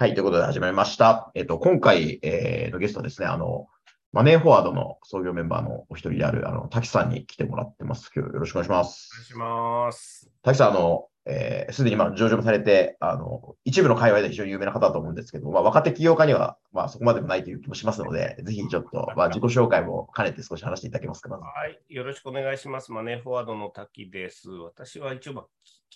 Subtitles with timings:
[0.00, 1.32] はい、ということで始まりました。
[1.34, 3.66] えっと、今回、えーのゲストはですね、あの、
[4.12, 8.12] マネーフォワードの創業メンバーのお一人である、あの、滝さんに来てもらってます。
[8.14, 9.24] 今日よろしくお願いしまお願いす。
[9.24, 10.30] します。
[10.44, 22.92] 滝さん、あの、えーすでに今上場もされて、あの、一部の界隈で非常に有名な方だと思うんですけど、まあ、若手起業家には、まあ、そこまでもないという気もしますので、ぜひちょっと、まあ、自己紹介も兼ねて少し話していただけますか、はい、よろしくお願いします。
[22.92, 24.48] マネーフォワードの滝です。
[24.48, 25.48] 私は一応、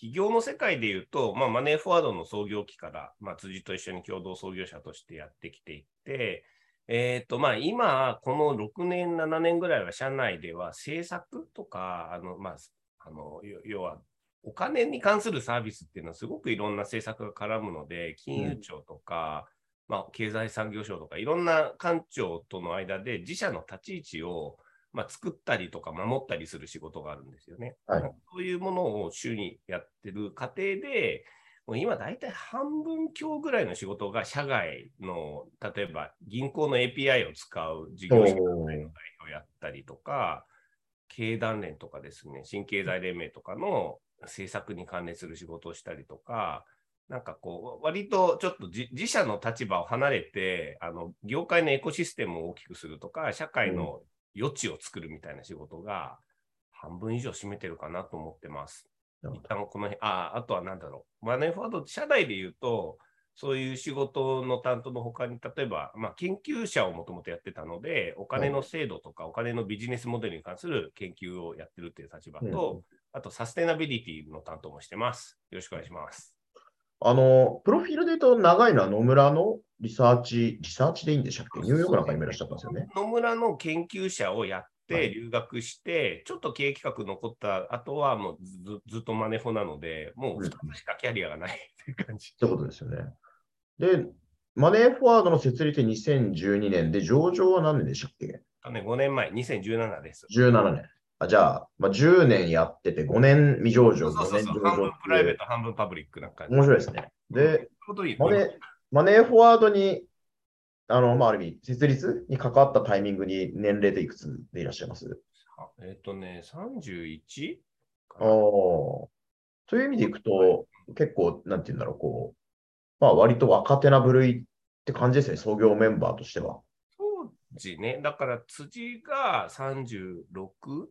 [0.02, 6.44] 企業の世界で言うと、まあ、マネーフォワードの創業期から、まあ、辻と一緒に共同創業者としてやってきていて、
[6.88, 12.56] えっ、と、まあ、今、この6年、7年ぐらいは社内では政策とか、あの、まあ、
[12.98, 14.00] あの、要は、
[14.42, 19.48] お金に関するサービスっていうのはすごくいろんな政策が絡むので、金融庁とか、
[19.86, 24.58] まあ、経済産業省とかいろんな官庁との間で自社の立ち位置を、
[24.92, 27.76] まあ、作ったりとか守ったりする仕事があるんですよね。
[27.86, 31.24] はいそういうものを週にやってる過程で、
[31.66, 40.44] もう今大体半分強ぐらいの仕事が社外の、例えば銀行の API を使う事業者の代表をやったりとか、
[41.08, 46.64] 経団連とかですね、新経済連盟とかの政策に関連する仕事をしたりとか、
[47.08, 54.00] なんかこう、割とちょっと自自社の立場を離れて、あの業界のエコシステムを大きくするとか、社会の
[54.36, 56.18] 余地を作るみたいな仕事が
[56.72, 58.88] 半分以上占めてるかなと思ってます。
[59.22, 61.26] 一旦この辺、あ、あとは何だろう。
[61.26, 62.98] マネーフォワード、社内で言うと、
[63.34, 75.38] そういう仕事の担当の他に、例えば、まあ、研究者をもともとやってたので、お金の制度とか、お金のビジネスモデルに関する研究をやってるっていう立場と、あと、サステナビリティの担当もしてます。
[75.50, 76.36] よろしくお願いします。
[77.00, 81.60] あの、プロフィールで言うと長いのは野村のリサーチ、リサーチでいいんでしたっけ？
[81.60, 82.88] ニューヨークなんかにもいらっしゃったんですよね。
[82.94, 92.32] 野村の研究者をやっはいて、留学して、ちょっと経営企画残った後は、もうずずっとマネフォなので、もう2つしかキャリアがないっていう感じ。
[92.34, 92.98] ってことですよね。
[93.78, 94.04] で、
[94.54, 98.42] マネーフォワードの設立2012年で、上場は何年でしたっけ？
[98.62, 100.26] あのね、5年前、2017です。
[100.36, 100.84] ?17 年。
[101.20, 106.54] あじゃあ、まあ、10年やってて、5年未上場、5そうそうそうそう、半年上場分プライベート、半分パブリックな感じ。
[106.54, 107.08] 面白いですね。
[107.30, 108.16] で、ちょうどいい。
[108.18, 108.50] マネー
[108.92, 110.04] マネーフォワードに、
[110.88, 115.18] あの、まあ、ある意味、設立に関わったタイミングに年齢でいくつでいらっしゃいます？
[115.56, 117.56] あえっ、とね、31?
[118.08, 118.26] かああ。
[118.26, 118.30] な
[119.66, 122.36] という意味でいくと、結構、なんて言うんだろう、こう、
[123.00, 124.44] まあ、割と若手な部類っ
[124.84, 126.60] て感じですね、創業メンバーとしては。
[126.98, 130.24] 当時ね、だから辻が36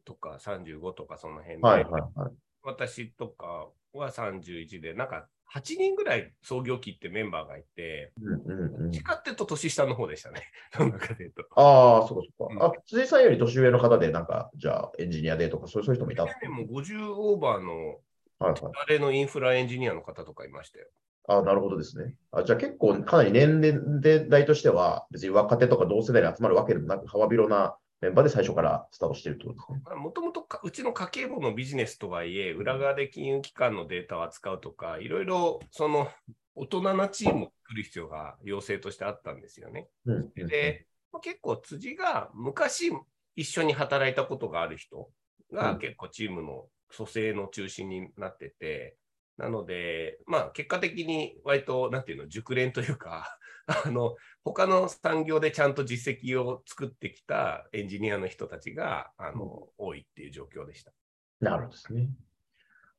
[0.04, 2.32] とか35とかその辺で、はいはいはい。
[2.64, 10.44] 私とかは31で、なんか8人ぐらい創業期ってメンバーがいて、うんうんうんどっちかってと年下の方でしたね。
[10.74, 11.44] その中で言うと。
[11.56, 12.66] ああ、そうかそううんか。
[12.68, 16.24] あ、辻さんより年上の方で、なんか、じゃあ、エンジニアでとか、そうそういう人もいた。
[16.24, 18.00] はいでも50オーバーの
[18.40, 18.54] はい。
[18.86, 20.88] あれのインフラエンジニアの方とかいましたよ。
[21.28, 22.16] あなるほどですね。
[22.32, 23.62] あじゃあ結構、かなり年
[24.04, 29.96] 齢代としては、別に若手とか同世代に集まるわけでもなく、幅広なメンバーで最初からスタートしてるってことですね。
[29.96, 36.08] もともとうちの家計簿のビジネスとはいえ、裏側で金融機関のデータを扱うとか、いろいろその
[36.56, 39.88] 大人なチームを作る必要が要請としてあったんですよね。
[40.06, 42.92] うんで、まあ結構辻が昔
[43.36, 45.10] 一緒に働いたことがある人
[45.52, 48.98] うんが結構チームの蘇生の中心になってて、
[49.38, 53.38] なので、まあ結果的に割と、なんていうの、熟練というか、
[53.86, 60.92] あの、他の産業でちゃんと実績を作ってきたエンジニアの人たちが、あの、多いっていう状況でした。
[61.40, 62.10] なるほどですね。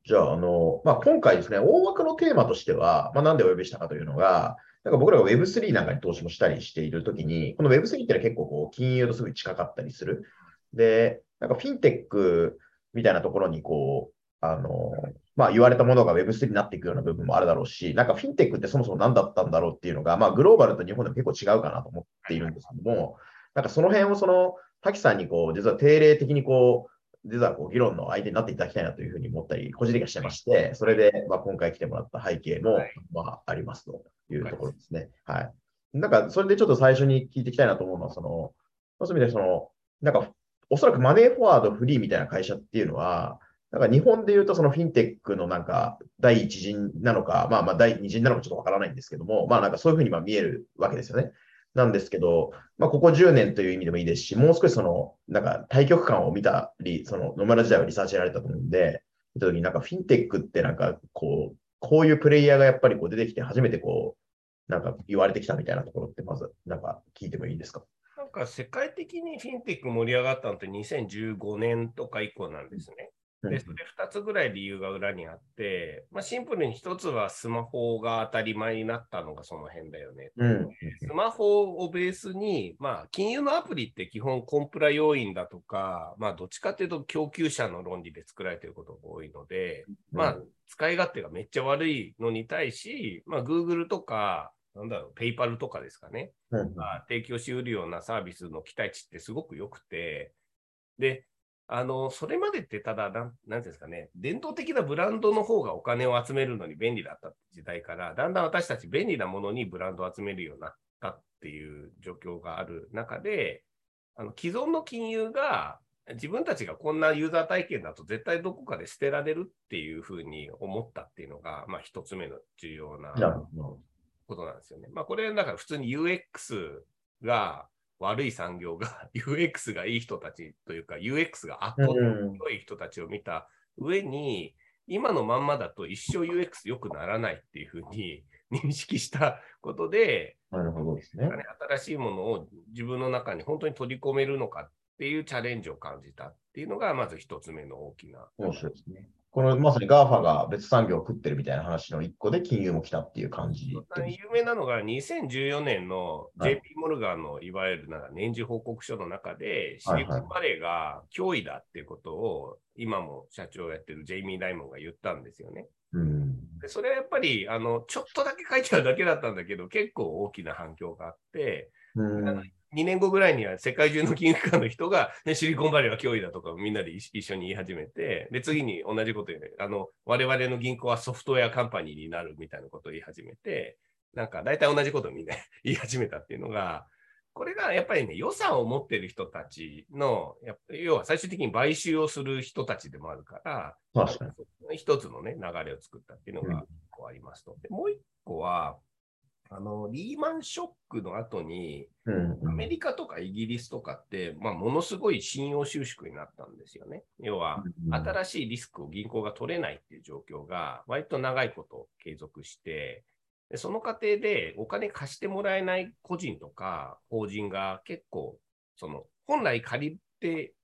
[0.05, 10.25] じゃあ、あの、まあ、今回ですね、大枠のテーマとしては、まあ、なんでお呼びしたかというのが、なんか僕らが Web3 なんかに投資もしたりしているときに、この Web3 っていうのは結構こう金融とすごい近かったりする。
[10.72, 12.59] で、なんかフィンテック
[12.93, 14.92] みたいなところにこう、あの、
[15.36, 23.16] まあ言われたものが Web3 になっていくような部分もあるだろうし、なんかフィンテックってそもそも何だったんだろうっていうのが、まあグローバルと日本でも結構違うかなと思っているんですけども、
[23.54, 26.88] なんかその辺をその、滝さんにこう、実は定例的にこ
[27.25, 35.09] う、実はこう議論の相手になっていただきたいなというふうに思ったり、個人的にはしてまして、それでまあ今回来てもらった背景も、はいまあありますというところですね。
[35.24, 35.53] はい。
[35.95, 38.53] なんかそれでちょっと最初に聞いていきたいなと思うのは、その、
[38.98, 39.68] まあそういう意味でその、
[40.00, 40.33] なんか
[40.68, 43.38] おそらくマネーフォワードフリーみたいな会社っていうのは、
[43.72, 51.33] なんか日本で言うとそのフィンテックのなんか第一陣なのか、まあまあ第二陣なのかちょっとわからないんですけども、まあなんかそういうふうにま見えるわけですよね。
[51.74, 59.03] なんですけど、まあ、ここ10年という意味でもいいですし、もう少しその、なんか対局感を見たり、その野村時代をリサーチやられたと思うんで、
[59.34, 64.16] 見たときになんかフィンテックってなんかこう、こういうプレイヤーがやっぱりこう出てきて初めてこ
[64.69, 67.83] う、なんか言われてきたみたいなところってまずなんか聞いてもいいですか？
[68.19, 73.10] なんか世界的にフィンテック盛り上がったのって2015年とか以降なんですね。
[73.42, 80.30] で、それ2つぐらい理由が裏にあって、まあ、シンプルに1つはスマホが当たり前になったのがその辺だよね。
[80.36, 80.68] うん。
[81.00, 90.38] スマホをベースに、まあ、金融のアプリって基本コンプラ要因だとか、まあ、どっちかっていうと供給者の論理で作られていることが多いので、まあ、
[90.68, 96.74] 使い勝手がめっちゃ悪いのに対し、まあ、Google とか、なんだろう、PayPal とかですかね、うん。
[96.74, 100.33] が提供しうるようなサービスの期待値ってすごく良くて、
[100.98, 101.27] で、
[101.68, 113.64] あの、それまでってただ、なんなんですかね、伝統的なブランドの方がお金を集めるのに便利だった時代から、だんだん私たち便利なものにブランドを集めるようになったっていう状況がある中で、
[114.16, 115.78] あの既存の金融が
[116.10, 123.14] 自分たちがこんなユーザー体験だと絶対どこかで捨てられるっていうふうに思ったっていうのが、まあ一つ目の重要な。
[124.26, 124.88] ことなんですよね。
[124.92, 126.80] まあこれ、だから普通に UX
[127.22, 127.66] が
[128.03, 134.54] 悪い産業が UX がいい人たちというか UX が圧倒的に良い人たちを見た上に、
[134.87, 141.28] 今のまんまだと一生 UX 良くならないっていうふうに 認識したことで、なるほどですね。
[141.71, 148.28] 新しいものを自分の中に本当に取り込めるのかっていうチャレンジを感じたっていうのが、まず一つ目の大きな。
[148.37, 149.09] 面白いですね。
[149.33, 153.71] このまさに GAFA が別産業を食ってるみたいな話の一個で金融も来たっていう感じ。
[153.71, 153.81] 有
[154.31, 165.67] 名なのが2014年のはい JP モルガンのいわゆるなんか年次報告書の中で、シはいリコンバレーが脅威だっていうことを今も社長をやってるジェイミー・ダイモンが言ったんですよね。
[165.95, 166.59] うん。
[166.61, 172.53] でそれはやっぱりあのちょっとだけ書いてあるだけだったんだけど、結構大きな反響があって、うん。
[172.74, 183.77] 2年後ぐらいには世界中の金融機関の人が、ね、シリコンバレーは脅威だとかみんなで一一緒に言い始めて、で、次に同じこと言うね、あの、我々の銀行はソフトウェアカンパニーになるみたいなことを言い始めて、
[184.15, 185.34] なんか大体同じことをみんな
[185.65, 186.86] 言い始めたっていうのが、
[187.34, 190.36] これがやっぱりね、予算を持ってる人たちの、
[190.69, 194.27] 要は最終的に買収をする人たちでもあるから、確か
[194.71, 194.77] に。
[194.77, 197.57] 一つのね、流れを作ったっていうのうんが一個ありますと。
[197.63, 198.78] でもう一個は、
[199.54, 202.49] あの、リーマンショックの後に、うん。
[202.49, 207.04] アメリカとかイギリスとかって、まあ、ものすごい信用収縮になったんですよね。
[207.21, 213.04] 要は、新しいリスクを銀行が取れないっていう状況が、割と長いこと継続して、
[213.51, 218.39] でその過程でお金貸してもらえない個人とか法人が結構、
[218.77, 220.55] その、本来借りて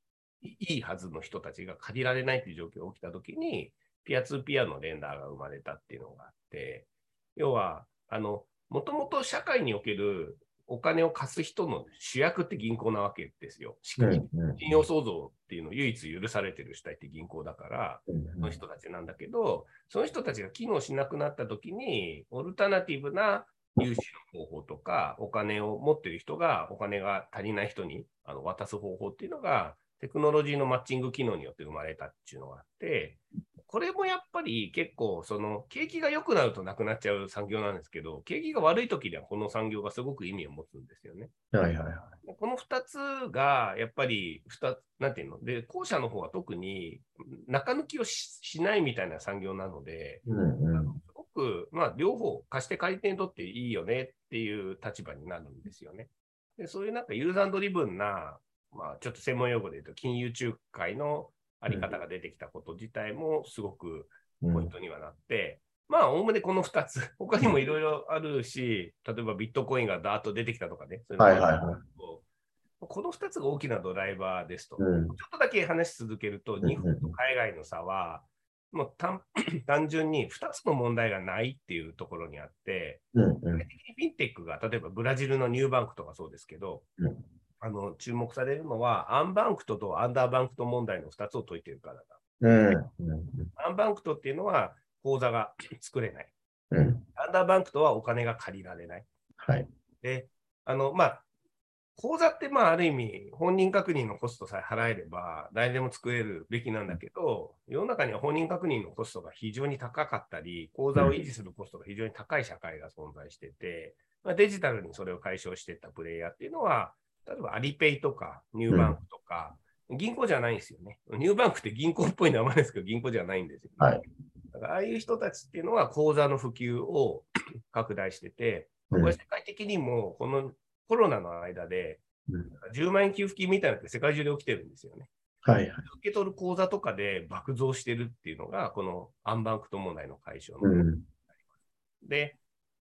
[0.41, 3.73] いいはずの人たちが借りられないっていう状況が起きたときに、
[4.05, 6.87] ピアツーピアのレンダーが生まれたっていうのがあって、
[7.37, 10.39] 要は、あの、もともと社会における
[10.69, 13.79] お金を貸す人の主役って銀行なわけですよ。
[13.83, 14.29] しかうんも、
[14.59, 23.47] 信用創造っていうのを唯一許されてる主体って銀行だから、うんその人たちなんだけど、その人たちが機能しなくなったときに、オルタナティブな
[23.81, 24.01] 融資
[24.35, 33.19] の方法とか、お金を持ってる人がお金が足りない人にあの渡す方法っていうのが、テクノロジーのマッチング機能によって生まれたっていうのがあって、
[33.67, 41.29] これもやっぱり結構、その景気が良くなるとなくなっちゃう産業なんですけど、景気が悪い時にはこの産業がすごく意味を持つんですよね。
[41.53, 42.37] はいはいはい。
[42.39, 42.99] この2つ
[43.31, 47.03] がやっぱり2つ、なんていうの、で、後者の方は特に
[47.47, 50.95] 中抜きをししないみたいな産業なので、うんうん。
[51.05, 56.09] すごく、まあ、両方貸して借り手にとっていいよねっていう立場になるんですよね。
[56.57, 58.39] でそういうなんかユーザードリブンな、
[58.73, 61.31] まあ、ちょっと専門用語で言うと、金融仲介の
[61.61, 64.09] あり方が出てきたこと自体もすごく
[64.41, 71.83] ポイントにはなって、まあ、おおむねこの2つ、 他にもいろいろあるし、例えばビットコインがダーッと出てきたとかね、そういうのがはいはいはい
[72.81, 74.77] この2つが大きなドライバーですと。
[74.79, 75.09] うん。
[75.09, 78.23] ちょっとだけ話し続けると、うん日本と海外の差は、
[78.71, 79.23] もう単
[79.67, 83.39] 単純に2つの問題がないっていうところにあって、うんうん。
[83.41, 87.25] フィンテックが例えばブラジルの Nubank とかそうですけど、うん
[87.61, 92.03] あの注目されるのは、 unbanked と underbanked 問題の2つを解いているからだ。
[92.41, 92.85] うんうん
[93.57, 94.73] unbanked っていうのは
[95.03, 96.29] 口座が 作れない。
[96.71, 97.05] うん。
[97.17, 99.05] underbanked はお金が借りられない。
[99.37, 99.69] はい。
[100.03, 100.29] で、
[100.65, 101.23] あの、まあ、
[101.97, 116.93] 口座って、まあ、ある意味、本人確認のコストさえ払えれば、誰でも作れるべきなんだけど、世の中には本人確認のコストが非常に高かったり、口座を維持するコストが非常に高い社会が存在してて、まあ、デジタルにそれを解消していったプレイヤーっていうのは、
[117.29, 119.55] 例えばアリペイとか、ニューバンクとか、
[119.91, 120.99] 銀行じゃないんですよね。
[121.13, 123.77] ニューバンクって銀行っぽい名前ですけど、銀行じゃないんですよ、ね。
[123.79, 124.03] はい
[124.53, 127.23] だからああいう人たちっていうのは口座の普及を
[127.71, 130.51] 拡大してて、うんこれ世界的にもこの
[130.89, 135.11] コロナの間でうん10万円給付金みたいなのって世界中で起きてるんですよね。
[135.43, 135.69] はいはい。
[135.69, 140.71] 受け取る口座とかで爆増してるっていうのが、このアンバンクト問題の解消の。
[140.71, 141.01] うん。
[142.09, 142.37] で、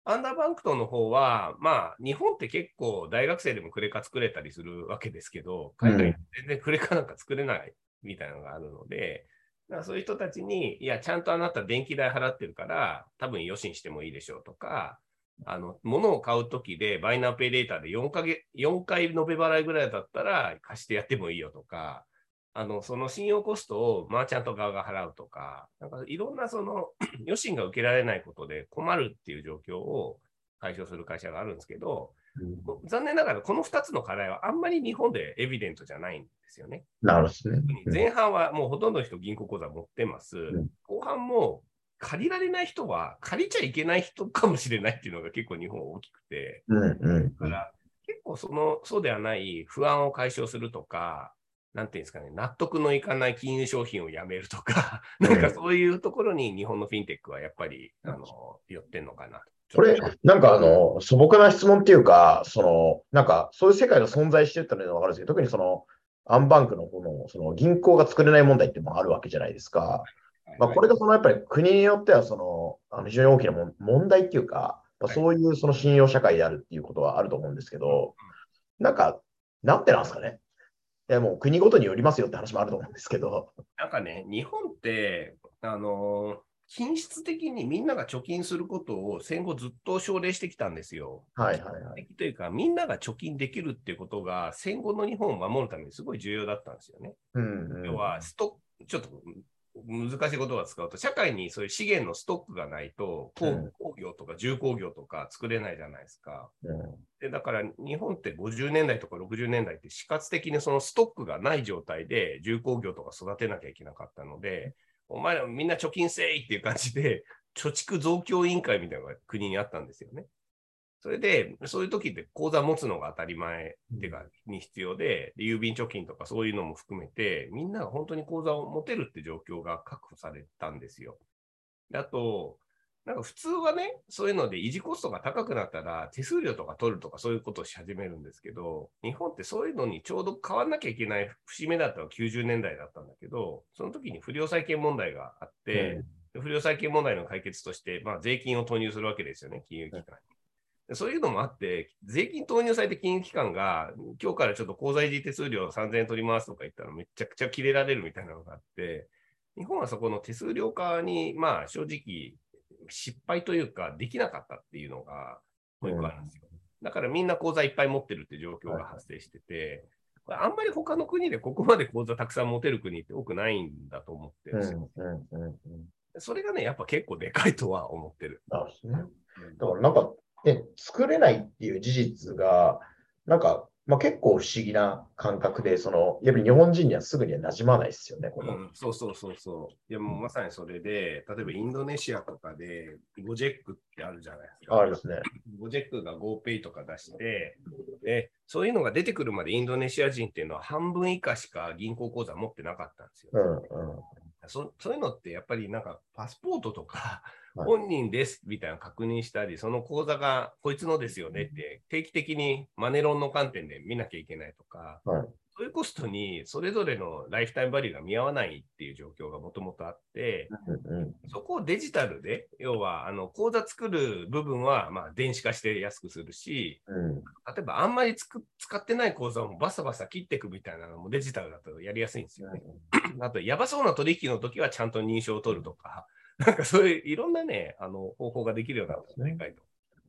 [0.04, 6.00] アンダーバンクトの方は、まあ、日本って結構大学生でもクレカ作れたりするわけですけど、海外
[6.38, 9.26] 全然クレカなんか作れないみたいなのがあるので、
[9.70, 15.00] だからそういう人たちに、いや、ちゃんとあなた電気代払ってるから、多分余震してもいいでしょうとか、
[15.46, 22.06] あの、物を買うときで、バイナーペイレーターで4か月、4回延べ払いぐらいだったら貸してやってもいいよとか、
[22.54, 26.90] あの、その信用コストをマーチャント側が払うとか、なんかいろんなその
[27.26, 30.20] 余震が受けられないことで困るっていう状況を
[30.60, 32.12] 解消する会社があるんですけど、
[32.86, 36.84] 残念ながらこの2つの課題はあんまり日本でエビデントじゃないんですよね。
[37.02, 37.62] なるほどですね。
[37.92, 40.38] 前半はもうほとんどの人銀行口座持ってます。
[40.38, 41.64] ん後半も
[42.00, 47.72] 借りられない人は借りちゃいけない人かもしれないっていうのが結構日本大きくて、うんうんだから
[48.08, 51.34] 結構そのそうではない不安を解消するとか、
[51.74, 59.42] なんていうんですかね、納得のいかない金融商品をやめるとか、なんかそういうところに日本のフィンテックはやっぱり、あの寄ってんのかな。
[59.74, 65.86] これ、なんかあの、素朴な質問っていうか、その、なんかそういう世界が存在してるってのは分かるんですけど、特にその、
[66.26, 70.04] アンバンクのこの、その銀行が作れない問題っていうのもあるわけじゃないですか。
[70.60, 74.56] まあ、これがそのやっぱり国によってはそのあの非常に大きな問題っていうか、
[75.00, 78.14] まあはいそういうその信用社会であるっていうことはあると思うんですけど、
[78.78, 79.20] なんか、
[79.64, 80.40] なんてなんですかね。
[81.12, 83.52] いやもう国ごとによりますよって話もあると思うんですけど。
[83.78, 91.26] なんかね、日本って、あの品質的にみんなが貯金することを戦後ずっと奨励してきたんですよ。
[91.36, 92.08] はいはいはい。
[92.18, 97.14] というか、みんなが貯金できるっていうことが戦後の日本を守るためにすごい重要だったんですよね。
[97.34, 99.10] うんうん、要は、ストック、ちょっと
[99.86, 106.50] 難しい言葉を使うと、社会にそういう資源のストックがないと、工業とか重工業とか作れないじゃないですか。
[106.64, 106.78] うん
[107.20, 114.74] でだから日本って50年代とか60年代って死活的にそのストックがない状態で重工業とか育てなきゃいけなかったので、
[115.08, 117.24] お前らみんな貯金せいっていう感じで、
[117.56, 120.26] 貯蓄増強委員会みたいなのが国にあったんですよね。
[121.02, 131.18] それで、そういう時って口座持つのが当たり前ってか、に必要で、で郵便貯金とかそういうのも含めて、みんなが本当に口座を持てるって状況が確保されたんですよ。
[131.90, 132.60] であと、
[133.04, 146.04] なんか普通はね、そういうので維持コストが高くなったら手数料とか取るとかそういうことをし始めるんですけど、日本ってそういうのにちょうど変わんなきゃいけない節目だったのは90年代だったんだけど、その時に不良債権問題があって、
[146.40, 150.41] 不良債権問題の解決として、まあ、税金を投入するわけですよね、金融機関に。
[150.92, 159.08] でそういうのもあって、税金投入されて金融機関が、今日からちょっと口座維持手数料3000円取りますとか言ったらめちゃくちゃ切れられるみたいなのがあって、
[159.58, 162.34] 日本はそこの手数料化に、まあ正直
[162.90, 165.40] 失敗というかできなかったっていうのが
[165.80, 166.44] もう一個あるんですよ。
[166.82, 169.86] だからみんな口座いっぱい持ってるって状況が発生してて、
[170.26, 174.90] これあんまり他の国でここまで口座たくさん持てる国って多くないんだと思ってるんですよ。
[174.94, 175.56] うんうんうんうん
[176.18, 178.44] それがね、やっぱ結構でかいとは思ってる。
[178.50, 180.12] だからなんか、
[180.46, 182.80] ね、作れないっていう事実が、
[183.26, 188.56] なんか、まあ、結構不思議な感覚で、その、やっぱり日本人にはすぐには馴染まないですよね、この。
[188.56, 189.76] うん、そうそうそうそう。
[189.90, 192.96] いやもうまさにそれで、例えばインドネシアとかで、
[193.26, 194.82] ゴジェックってあるじゃないですか。
[194.82, 195.16] あすね。
[195.60, 197.58] ゴジェックが GoPay とか出して
[198.04, 203.32] で、そういうのが出てくるまでインドネシア人っていうのは半分以下しか銀行口座持ってなかったんですよ。
[203.34, 204.00] うんうん。
[204.52, 207.24] そそういうのってやっぱりなんかパスポートとか、
[207.56, 207.68] はい。
[207.68, 215.28] 本人ですみたいなの確認したり、その口座がこいつのですよねって定期的にマネロンの観点で見なきゃいけないとか、はい
[215.62, 220.50] そういうコストにそれぞれのライフタイムバリューが見合わないっていう状況がもともとあって、
[221.32, 227.16] そこをデジタルで、要はあの口座作る部分はまあ電子化して安くするし、うん
[227.56, 232.64] 例えばあんまりつく使ってない口座をバサバサ切っていくみたいなのもデジタルだとやりやすいんですよね。
[233.22, 236.08] あと、やばそうな取引の時はちゃんと認証を取るとか、
[236.40, 239.62] なんかそういういろんなね、あの方法ができるようになったのがでかいと。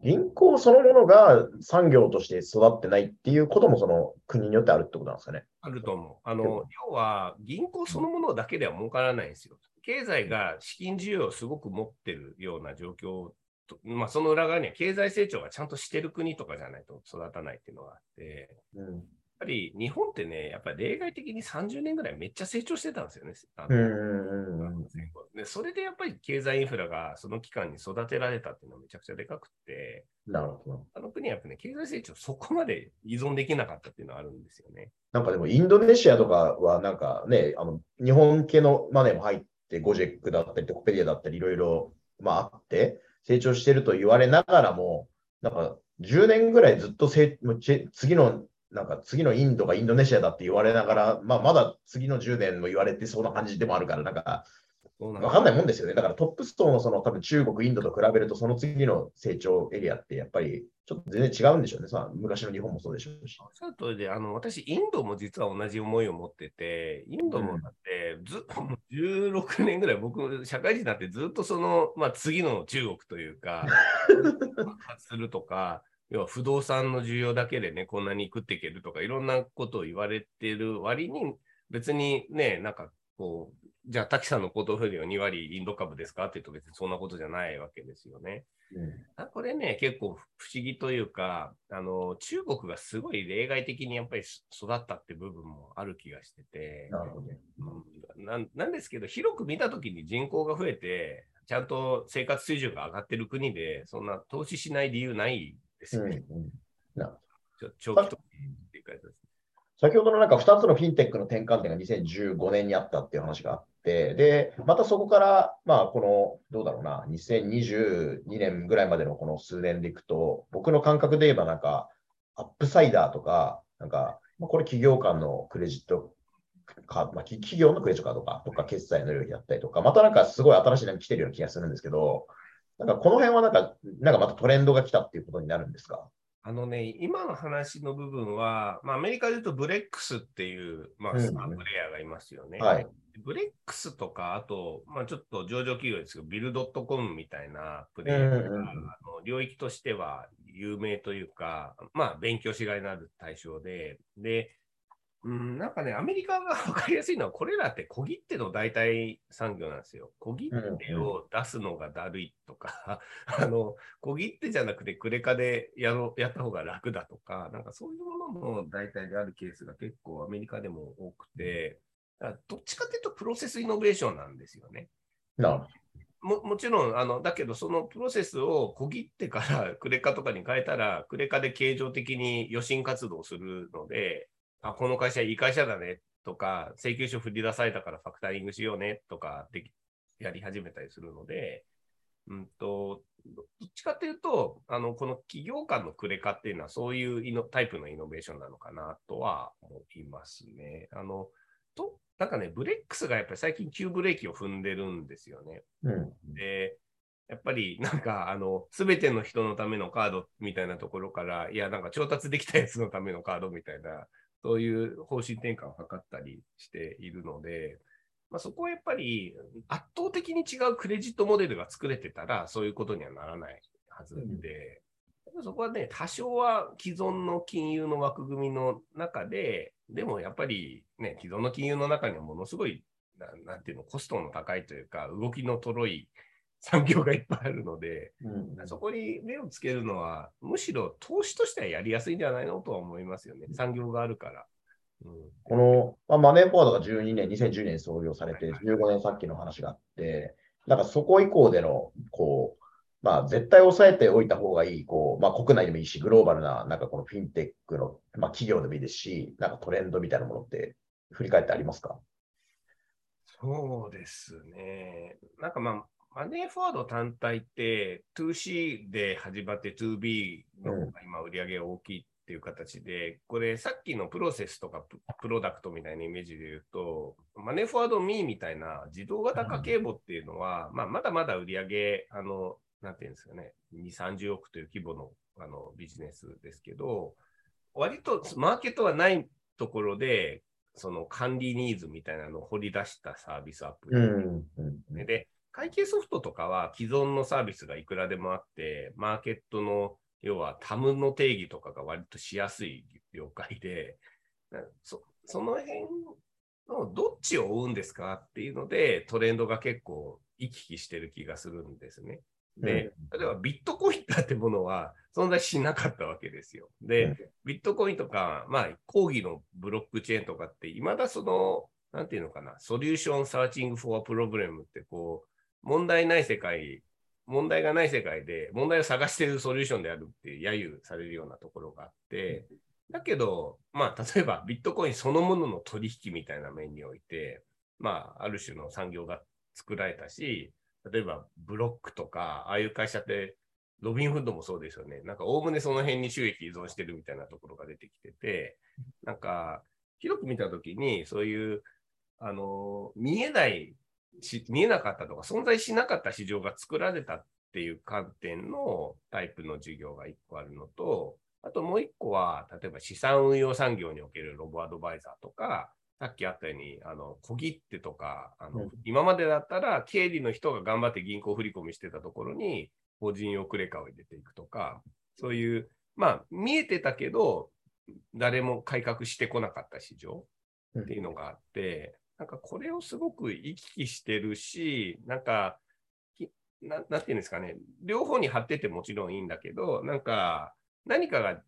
[0.03, 5.45] 銀行そのものが産業として育ってないっていうことも、その国によってあるってことなんですかね。
[5.61, 6.17] あると思う。
[6.25, 6.45] あの、
[6.89, 9.57] 要は銀行そのものだけでは儲からないんですよ。
[9.83, 13.31] 経済が資金需要をすごく持ってるような状況
[13.69, 19.03] と、まあその裏側には経済成長がちゃんとしてる国とかじゃないと育たないっていうのがあって、うん
[19.43, 23.35] ぱり日本ってね、やっぱり例外的に30年ぐらいめっちゃ成長してたんですよね。
[23.57, 24.87] あの
[25.35, 30.87] でそれでやっぱり経済インフラがその期間に育てられたっていうのはめちゃくちゃでかくて、なるほど。
[30.95, 34.91] あの国はやっぱね、経済成長そこまで依存できなかったっていうのはあるんですよね。
[35.13, 45.09] なんかでも、インドネシアとかは、なんかね、あの日本系のマネーも入って、ゴジェックだったり、コペディアだったり、いろいろ、まあ、あって、成長してると言われながらも、
[45.41, 48.43] なんか10年ぐらいずっとせもうち次の、
[48.73, 54.45] なんか次のインドがインドネシアだって言われながら、まあ、まだ次の10年も言われてそうな感じでもあるから、なんか、
[54.99, 55.95] わかんないもんですよね。
[55.95, 61.89] だからトップ層のその多分中国、インドと比べると、その次の成長エリアってやっぱりちょっと全然違うんでしょうね。
[61.89, 63.37] さ昔の日本もそうでしょうし。
[63.41, 73.67] おっしゃる通りで、あの私、インドも実は同じ思いを持ってて、インドもだってず、うん、16年ぐらい、僕、社会人になってずっとその、まあ、次の中国というか、
[74.87, 81.35] 発するとか、要は不動産の需要だけでね、こんなに食っていけるとか、いろんなことを言われてる割に、
[81.71, 86.27] 別にね、なんかこう、じゃあ、滝さんのポートフォリオ2割インド株ですか？
[86.27, 88.45] って言うと別にそんなことじゃないわけですよね。
[88.75, 97.27] うん、これね、結構不思議というか、あの、中国がすごい例外的にやっぱり育ったって部分もある気がしてて、なるほど、
[98.17, 98.25] うん。
[98.25, 106.23] な、なんですけど、広く見たときに人口が増えて、ちゃんと生活水準が上がってる国で、そんな投資しない理由ないですよね。
[106.31, 106.51] うんうん、
[106.95, 107.13] な。
[107.79, 109.01] 長期投資っていね。
[109.81, 121.89] 先ほどのなんか2つのフィンテックの転換点が2015年にあったっていう話があって、で、またそこから、まあ、この、どうだろうな、2022年ぐらいまでのこの数年でいくと、僕の感覚で言えばなんか、
[122.37, 126.15] UPSIDER とか、なんか、まあ、これ企業間のクレジット
[126.87, 132.29] カード、まあ、企業のクレジットカードかとか、決済の領域だったりとか、またなんかすごい新しいのが来てるような気がするんですけど、
[132.79, 136.09] なんかこの辺はなんか、なんかまたトレンドが来たっていうことになるんですか？
[136.45, 142.59] あのね、今の話の部分は、まあ、アメリカで言うと Brex っていう、まあ、スタープレイヤーがいますよね。
[142.61, 142.87] うんはい、
[143.25, 154.51] Brex とか、あと、まあ、ちょっと上場企業ですけど、 Bill.com みたいなプレイヤーが、うんうん、あの領域としては有名というか、まあ、勉強しがいのある対象で、で、
[155.25, 160.13] うん、なんかね、アメリカが 分かりやすいのは、これらって小切手の代替産業なんですよ。
[160.19, 171.79] 小切手を出すのがだるいとか、 あの小切手じゃなくてクレカでやろやった方が楽だとか、なんかそういうものの代替であるケースが結構アメリカでも多くて、
[172.49, 174.89] どっちかというとプロセスイノベーションなんですよね。
[175.37, 175.69] な
[176.23, 184.29] ももちろんあの、だけど、そのプロセスを小切手からクレカとかに変えたら、クレカで形状的に予診活動するので、
[184.63, 189.71] あ、この会社いい会社だねとか、請求書振り出されたからファクタリングしようねとかで
[190.19, 191.65] やり始めたりするので、
[192.29, 200.89] うんと、どっちかっていうと、あの、この企業間のクレカっていうのはそういうイノタイプのイノベーションなのかなとは思いますね。
[200.93, 201.29] あの、
[201.75, 205.65] と、なんかね、ブレックスがやっぱり最近急ブレーキを踏んでるんですよね。
[205.83, 206.79] うん、で、
[207.29, 214.07] やっぱりなんかあの、すべての人のためのカードみたいなところから、いや、なんか調達できたやつのためのカードみたいな
[214.43, 217.79] そういう方針転換を図ったりしているので、
[218.31, 219.35] まあ、そこはやっぱり
[219.69, 224.81] 圧倒的に違うクレジットモデルが作れてたら、そういうことにはならないはずで、
[225.35, 232.83] うん、そこはね、多少は既存の金融の枠組みの中で、でもやっぱりね、既存の金融の中にはものすごい、
[233.19, 236.09] ななんていうの、コストの高いというか、動きのとろい
[236.65, 243.49] 産業がいっぱいあるので、うん、そこに目をつけるのは、むしろ投資としてはやりやすいんじゃないのとは思いますよね。
[243.53, 244.47] 産業があるから。
[245.05, 250.37] うん、この、まあ、マネーフォワードが12年、2010年に創業されて、15年さっきの話があって、
[250.69, 252.63] なんかそこ以降での、こう、
[253.03, 260.77] まあ、絶対抑えておいた方がいい、こう、まあ、国内でもいいし、グローバルな、なんかこのフィンテックの、まあ、企業でもいいですし、なんかトレンドみたいなものって、
[261.11, 261.99] 振り返ってありますか？
[263.41, 265.17] そうですね。
[265.41, 274.85] なんかまあ、マネーフォワード単体って 2C で始まって 2B の今売り上げが大きいっていう形で、これさっきのプロセスとか
[275.21, 287.15] プロダクトみたいなイメージで言うと、マネーフォワードミーみたいな自動型家計簿っていうのは、まあ、まだまだ売り上げ、あの、なんていうんですかね、2、30億という規模のあのビジネスですけど、
[287.73, 290.43] 割とマーケットはないところで、
[290.75, 303.97] その管理ニーズみたいなのを掘り出したサービスアプリ、で、会計ソフトとかは既存のサービスがいくらでもあって、マーケットの要はタムの定義とかが割としやすい業界で、
[304.83, 305.73] そその辺
[306.69, 312.21] のどっちを追うんですかっていうのでトレンドが結構行き来してる気がするんですね。
[312.57, 316.69] で、例えばビットコインだってものは存在しなかったわけですよ。
[316.83, 325.32] で、ビットコインとか、まあ、講義のブロックチェーンとかって、いまだその、なんていうのかな、ソリューションサーチングフォアプロブレムってこう、
[325.63, 326.83] 問題ない世界、
[327.27, 332.47] 問題がない世界で問題を探しているソリューションであるって揶揄されるようなところがあって、
[332.91, 337.43] だけど、まあ、例えばビットコインそのものの取引みたいな面において、
[337.79, 339.23] まあ、ある種の産業が
[339.55, 340.53] 作られたし、
[340.91, 343.37] 例えばブロックとか、ああいう会社って、
[343.81, 345.01] ロビンフッドもそうですよね。
[345.05, 348.57] なんか、おおむねその辺に収益依存してるみたいなところが出てきてて、
[349.03, 349.65] なんか、
[349.99, 351.63] 広く見たときに、そういう、
[352.19, 353.75] あの、見えない
[354.49, 368.71] 見えなかったとか、存在しなかった市場が作られたっていう観点のタイプの事業が1個あるのと、あともう1個は、例えば資産運用産業におけるロボアドバイザーとか、さっきあったように、あの小切手とかあの、うん。
[368.85, 372.71] 今までだったら経理の人が頑張って銀行振り込みしてたところに、
[373.01, 374.83] 法人用クレカを入れていくとか、
[375.17, 377.51] そういう、まあ、見えてたけど、
[378.15, 380.25] 誰も改革してこなかった市場
[380.81, 385.59] っていうのがあって、なんかこれをすごく行き来してるし、なんか、
[386.17, 390.55] きななんていうんですかね、両方に張っててもちろんいいんだけど、なんか、
[390.87, 391.43] 何かが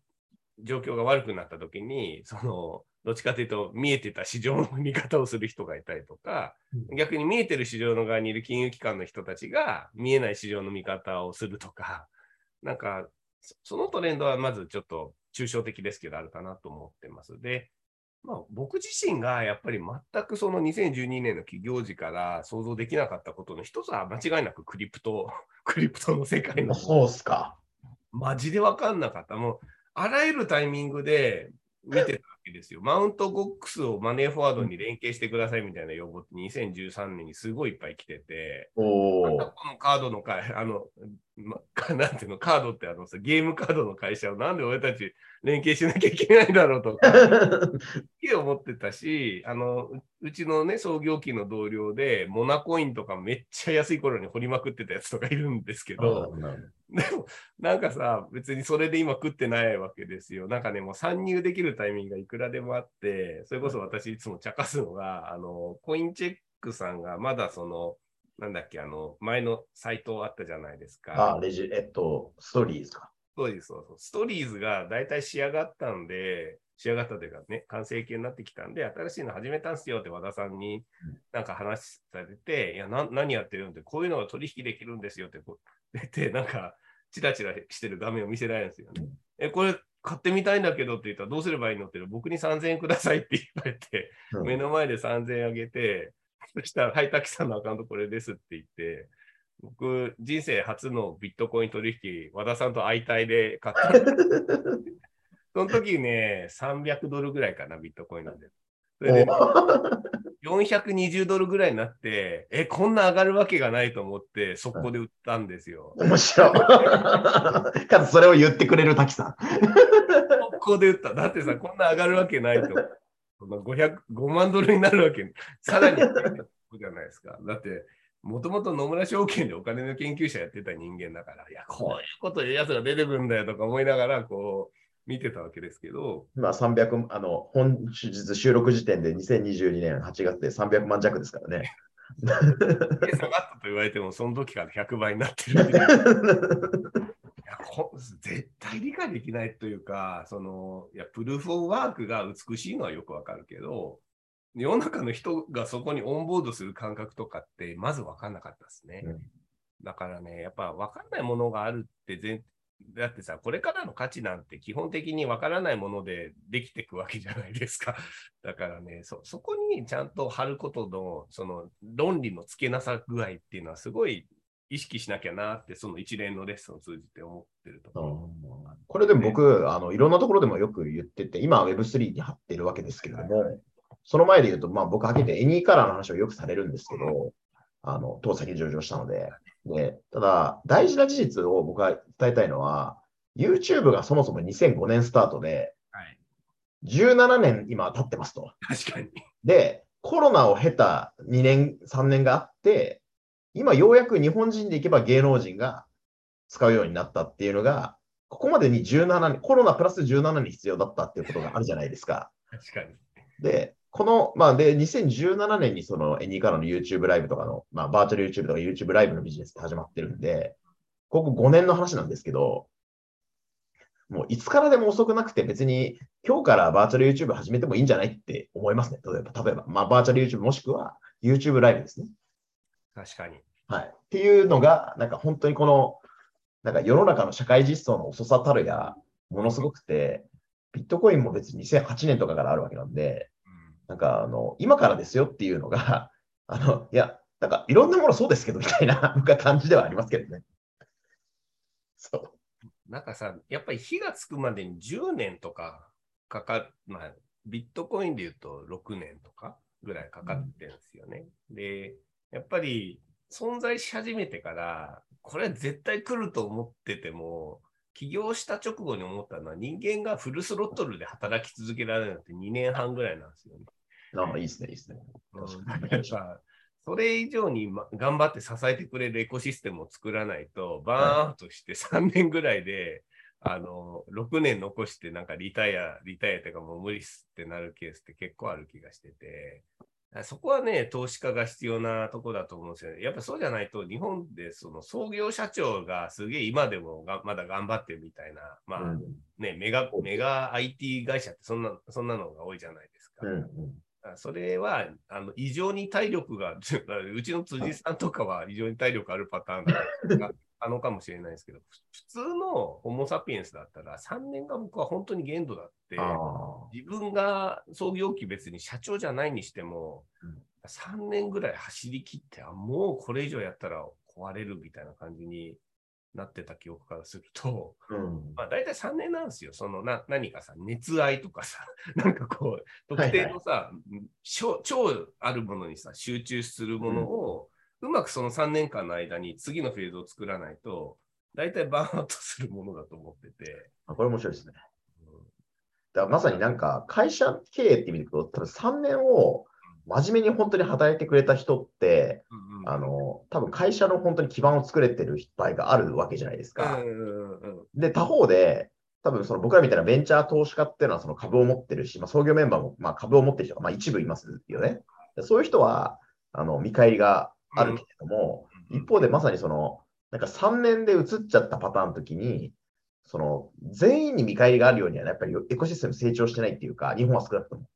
[0.59, 12.07] 状況が悪くなった時に、その、どっちかというと見えてた市場の見方をする人がいたりとか、うん逆に見えてる市場の側にいる金融機関の人たちが見えない市場の見方をするとか、
[12.61, 13.07] なんか、
[13.41, 17.39] そそのトレンドはまずちょっと抽象的ですけどあるかなと思ってます。
[17.39, 17.69] で、
[18.25, 25.29] まあ、僕自身がやっぱり全くその2012年の起業時から想像できなかったことの一つは間違いなくクリプト、
[25.63, 27.57] クリプトの世界のそうっすか。
[28.11, 29.35] マジで分かんなかった。
[29.35, 29.59] もう、
[29.93, 31.51] あらゆるタイミングで
[31.83, 32.81] 見てたわけですよ。
[32.81, 40.87] マウントゴックスをマネーフォワードに連携してくださいみたいな要望って2013年にすごいいっぱい来てて、おこのカードの会、あの、
[41.37, 41.59] ま、
[41.95, 47.11] なんていうの、カードってあのさ、ゲームカードの会社をなんで俺たち連携しなきゃいけないんだろうとか、
[48.35, 56.33] 思ってたし、あの、ううちのね、創業期の同僚で、モナコインとかめっちゃ安い頃に掘りまくってたやつとかいるんですけど、
[56.89, 57.25] でも、
[57.59, 60.47] なんかさ、別にそれで今食ってないわけですよ。
[60.47, 67.97] なんかね、もう参入できるタイミングがいくらでもあって、それこそ私いつも茶化すのが、あの、コインチェックさんがまだその、
[68.37, 71.35] なんだっけ、あの、前のサイトあったじゃないですか。
[71.35, 73.11] あ、レジ、えっと、ストーリーズか。
[73.35, 73.95] そうです、そうそう。
[73.97, 80.83] ストーリーズが大体仕上がったんで、仕上がったというかね、完成形になってきたんで、新しいの始めたんすよって和田さんに
[81.31, 85.39] なんか話されて、いや、な何やってるんで、こういうのが取引できるんですよって
[85.93, 86.75] 出て、なんか、
[87.11, 89.07] チラチラしてる画面を見せられるんですよね。
[89.37, 96.13] え、これ買ってみたいんだけどって言ったらどうすればいいのって僕に3000円くださいって言われて、うん目の前で3000円あげて、
[96.53, 99.07] そしたら、はい、滝さんのアカウントこれですって言って、
[99.61, 103.93] 僕、人生初のビットコイン取引、和田さんと相対で買った。
[105.53, 108.49] その時ね、300ドルぐらいかな、ビットコインなんで。
[108.99, 109.31] それで、ね、
[110.45, 115.93] 420ドルぐらいになって、え、こんな上がるわけがないと思って、速攻で売ったんですよ。
[115.97, 116.51] 面白い。
[117.87, 119.35] かつそれを言ってくれる滝さん。
[119.39, 121.13] 速攻で売った。
[121.13, 122.69] だってさ、こんな上がるわけないと。
[123.39, 125.97] その500 5万ドルになるわけ、さらに
[126.77, 127.37] じゃないですか。
[127.41, 127.85] だって、
[128.21, 141.71] もともと野村証券でお金の研究者やってた人間だから、いや、こういうこと言うやつが出てくるんだよとか思いながら、こう、見てたわけですけど、今300、あの、本日収録時点で2022年8月で300万弱ですからね。
[142.25, 145.65] 下がったと言われても、その時から100倍になってる
[148.21, 153.99] 絶対理解できないというか、そのいやプルーフ・オブ・ワークが美しいのはよくわかるけど、
[154.53, 159.01] 世の中の人がそこにオンボードする感覚とかって、まず分かんなかったですね。
[159.05, 159.21] うん
[159.85, 162.43] だからね、やっぱ分かんないものがあるって全、
[162.93, 167.95] だってさ、これからの価値なんて基本的に分からないものでできていくわけじゃないですか。
[168.43, 174.27] だからね、そそこにちゃんと貼ることの、その論理のつけなさ具合っていうのはすごい
[174.69, 178.29] 意識しなきゃなって、その一連のレッスンを通じて思ってるところ。
[178.87, 183.59] これでも僕、あの、いろんなところでもよく言ってて、今は Web3 に貼ってるわけですけれども、
[184.03, 187.31] その前で言うと、まあ僕はっきり言ってエニーカラーの話をよくされるんですけど、
[187.83, 189.31] あの、当先上場したので。
[189.65, 192.97] で、ただ、大事な事実を僕が伝えたいのは、
[193.37, 196.17] YouTube がそもそも2005年スタートで、はい、
[196.85, 198.53] 17年今経ってますと。
[198.61, 199.09] 確かに。
[199.43, 203.01] で、コロナを経た2年、3年があって、
[203.55, 205.85] 今ようやく日本人でいけば芸能人が
[206.49, 212.31] 使うようになったっていうのが、ここまでに17年、コロナプラス17年必要だったっていうことがあるじゃないですか。
[212.51, 212.95] 確かに。
[213.39, 220.55] で、この、まあ、で、2017年にそのエニーからの YouTube ライブとかの、まあ、バーチャル YouTube とか YouTube ライブのビジネスって始まってるんで、
[221.07, 222.67] ここ5年の話なんですけど、
[224.09, 228.99] もういつからでも遅くなくて別に今日からバーチャル YouTube 始めてもいいんじゃないって思いますね。
[229.03, 232.07] 例えば、例えば、まあ、バーチャル YouTube もしくは YouTube ライブですね。
[232.95, 233.41] 確かに。
[233.67, 233.93] はい。
[233.93, 235.99] っていうのが、なんか本当にこの、
[236.63, 238.95] なんか世の中の社会実装の遅さたるや、
[239.29, 240.25] ものすごくて、
[240.71, 243.29] ビットコインも別に2008年とかからあるわけなんで、
[243.87, 246.11] なんかあの、今からですよっていうのが、
[246.47, 250.43] あの、いや、なんかいろんなものそうですけどみたいな僕は感じではありますけどね。
[251.97, 252.39] そう。
[252.87, 255.89] なんかさ、やっぱり火がつくまでに10年とか
[256.27, 257.13] かかる、まあ、
[257.45, 261.25] ビットコインで言うと6年とかぐらいかかってるんですよね。
[261.49, 261.95] で、
[262.35, 262.99] やっぱり
[263.31, 267.61] 存在し始めてから、これは絶対来ると思ってても、
[267.93, 273.63] 起業した直後に思ったのは、人間がフルスロットルで働き続けられるのって2年半ぐらいなんですよね。
[274.11, 274.97] なんかいいですね、いいですね。
[275.33, 276.41] うん確かになんか
[276.85, 283.03] それ以上に、ま、頑張って支えてくれるエコシステムを作らないと、バーンアウトして3年ぐらいで、
[283.39, 289.63] あの、6年残してなんかリタイア、リタイアというかもう無理っすってなるケースって結構ある気がしてて、
[290.23, 293.01] そこはね、投資家が必要なとこだと思うんですよね。
[293.01, 299.01] やっぱそうじゃないと、日本でその創業社長がすげえ今でもがまだ頑張ってるみたいな、まあ、うん
[299.37, 303.27] ね、メガ、メガ IT 会社ってそんな、そんなのが多いじゃないですか。
[303.27, 303.49] うんうん
[304.07, 306.59] あそれはあの異常に体力が、
[307.15, 310.31] うちの辻さんとかは異常に体力あるパターンが
[310.65, 311.59] あのかもしれないですけど、
[311.91, 315.97] 普通のホモ・サピエンスだったら3年が僕は本当に限度だって。
[316.73, 323.85] 自分が創業期別に社長じゃないにしてもうん、3年ぐらい走り切って、あもうこれ以上やったら
[324.17, 325.55] 壊れるみたいな感じに
[326.15, 329.53] なってた記憶からすると、うんまあ、大体3年なんですよ。
[329.53, 331.59] そのな何かさ、熱愛とかさ、
[331.95, 333.71] なんかこう、特定のさ、
[334.23, 337.49] 超超あるものにさ、集中するものを、
[337.85, 340.97] うまくその3年間の間に次のフェーズを作らないと、
[341.35, 343.69] 大体バーンアウトするものだと思ってて。
[343.87, 344.53] あこれ面白いですね。
[345.01, 345.19] うん
[345.93, 349.45] だからまさになんか会社経営って意味でいくと、多分3年を
[349.87, 356.79] 真面目に本当に働いてくれた人って、うんうんあの、多分会社の本当に基盤を作れてる場合があるわけじゃないですか。
[357.75, 358.71] で、他方で、
[359.03, 364.81] 多分その僕らみたいなベンチャー投資家っていうのはその株を持ってるし、まあ、創業メンバーもまあ株を持ってる人がまあ一部いますよね。
[365.15, 365.99] でそういう人は
[366.33, 372.51] あの見返りがあるけれども、うん一方でまさにその、なんか3年で移っちゃったパターンの時に、
[373.03, 377.67] その全員に見返りがあるようには、やっぱりエコシステム成長してないっていうか、日本は少なくとも。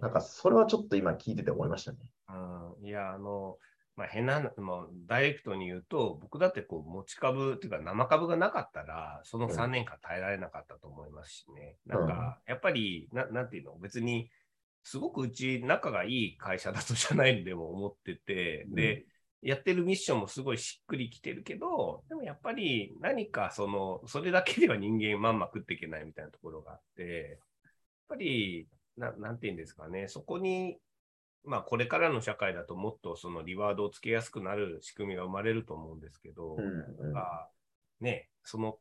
[0.00, 1.98] なんかそれはちょっと今聞いてて思いましたね。
[2.30, 3.58] うん、いや、あの、
[3.96, 11.76] まあ、変な、もうダイレクトに言うと、僕だってこう持ち株っていうか生株がなかったら、その3年間耐えられなかったと思いますしね。
[11.84, 14.30] なんか、やっぱりな、なんていうの、別に、
[14.82, 19.06] すごくうち仲がいい会社だとじゃないでも思ってて、で、
[19.42, 27.40] やってるミッションもすごいしっくりきてるけど、でもやっぱり何かその、それだけでは人間まんま食っていけないみたいなところがあって、やっ
[28.08, 30.78] ぱり、ななんていうんですかね、そこに
[31.44, 37.16] まあ、これからの社会だともっとそのリワードをつけやすくなる仕組みが生まれると思うんですけど、うんうん。
[37.16, 37.48] あ
[38.00, 38.78] ね、その、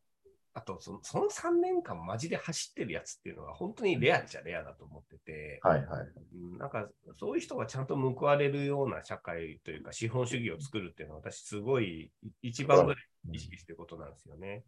[0.54, 6.08] あとその、その3年間マジで走ってるやつっていうのは本当にレアっちゃレアだと思ってて、はいはい。
[6.36, 6.88] うんなんか
[7.20, 14.64] そういう人がちゃんと報われるような社会というか資本主義を作るっていうのは私すごい一番ぐらい意識してることなんですよね。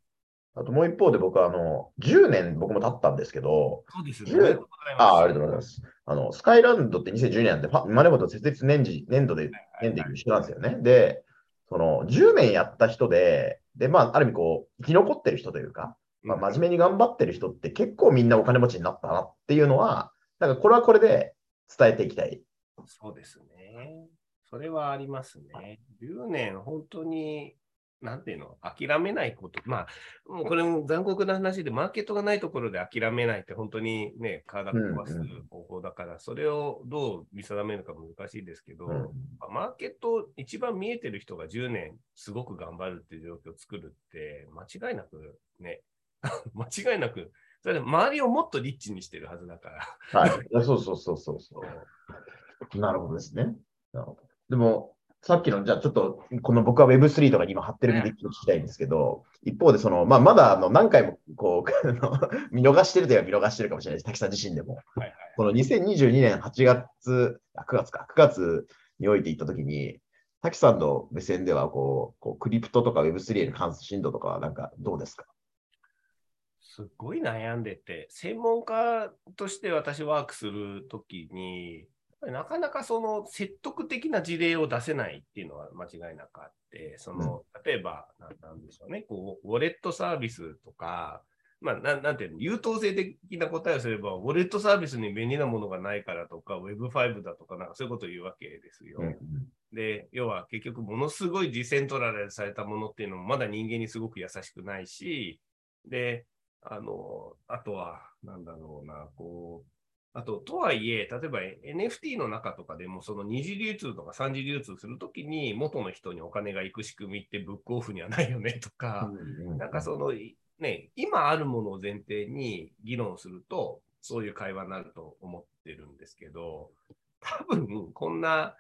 [0.54, 4.58] あともう一方で僕はあの、10年僕も経ったんですけど、そうですね
[4.98, 5.82] ああ、ありがとうございます。
[6.06, 9.50] あの、スカイランドって2012年なんで、マネボと設立年次、年度で、
[9.82, 10.78] 年で一緒なんですよね。
[10.82, 11.24] で、
[11.70, 21.34] その、10年やった人で、で、まあ、ある意味こう、生き残ってる人というか、まあ、真面目に頑張ってる人って結構みんなお金持ちになったなっていうのは、なんかこれはこれで
[21.78, 22.42] 伝えていきたい。
[22.86, 24.08] そうですね。
[24.50, 25.80] それはありますね。
[26.02, 27.56] 10年、本当に、
[28.02, 29.60] なんていうの、諦めないこと。
[29.66, 29.88] まあ、
[30.32, 38.94] もうこれも残酷な話で、マーケットがないところで諦めないって、本当にね、体壊す方法だから、それをどう見定めるか難しいですけど、うん
[39.40, 45.82] まあマーケット一番見えてる人が10年すごく頑張るっていう状況を作るって、間違いなくね、
[46.54, 50.20] 間違いなく、それで周りをもっとリッチにしてるはずだから。
[50.20, 50.64] はい。
[50.64, 51.62] そうそうそうそう そ
[52.76, 52.80] う。
[52.80, 53.56] なるほどですね。
[53.94, 54.24] なるほど。
[54.50, 64.06] でも、さっきの、じゃあちょっと、この僕は Web3 とかに今貼ってるんで聞きたいんですけど、一方で、その、まあ、まだあの何回もこう見逃してるといえば見逃してるかもしれないです。
[64.06, 64.76] 滝さん自身でも。
[64.76, 68.68] はいはいこの2022年8月、あ9月か、9月
[69.00, 70.00] において行ったときに、
[70.42, 75.26] 滝さんの目線ではこう、こうクリプトとか Web3 への関心度とかはなんかどうですか？
[76.60, 81.86] すっごい悩んでて、専門家として私ワークするときに、
[82.22, 91.24] なかなかその説得的な事例を出せないっていうのは間違いなくあって、その例えばな、なんでしょうね、こうウォレットサービスとか、
[91.62, 99.00] まあ、なんなんていうの、優等生的な答えをすれば、ウォレットサービスに便利なものがないからとか、Web5 だとか、なんかそういうことを言うわけですよ。
[99.72, 105.40] で、要は結局ものすごいディセントラライズされたものっていうのもまだ人間にすごく優しくないし、
[105.88, 106.26] で、
[106.64, 109.81] あの、あとは、なんだろうな、こう、
[110.14, 119.10] あと、とはいえ、例えば NFT の中とかでも、その二次流通とか三次流通するときに、元の人にお金が行く仕組みってブックオフにはないよねとか、
[119.58, 120.12] なんかその、
[120.60, 126.72] ね、今あるものを前提に議論すると、そういう会話になると思ってるんですけど、
[127.22, 128.56] 多分こんな、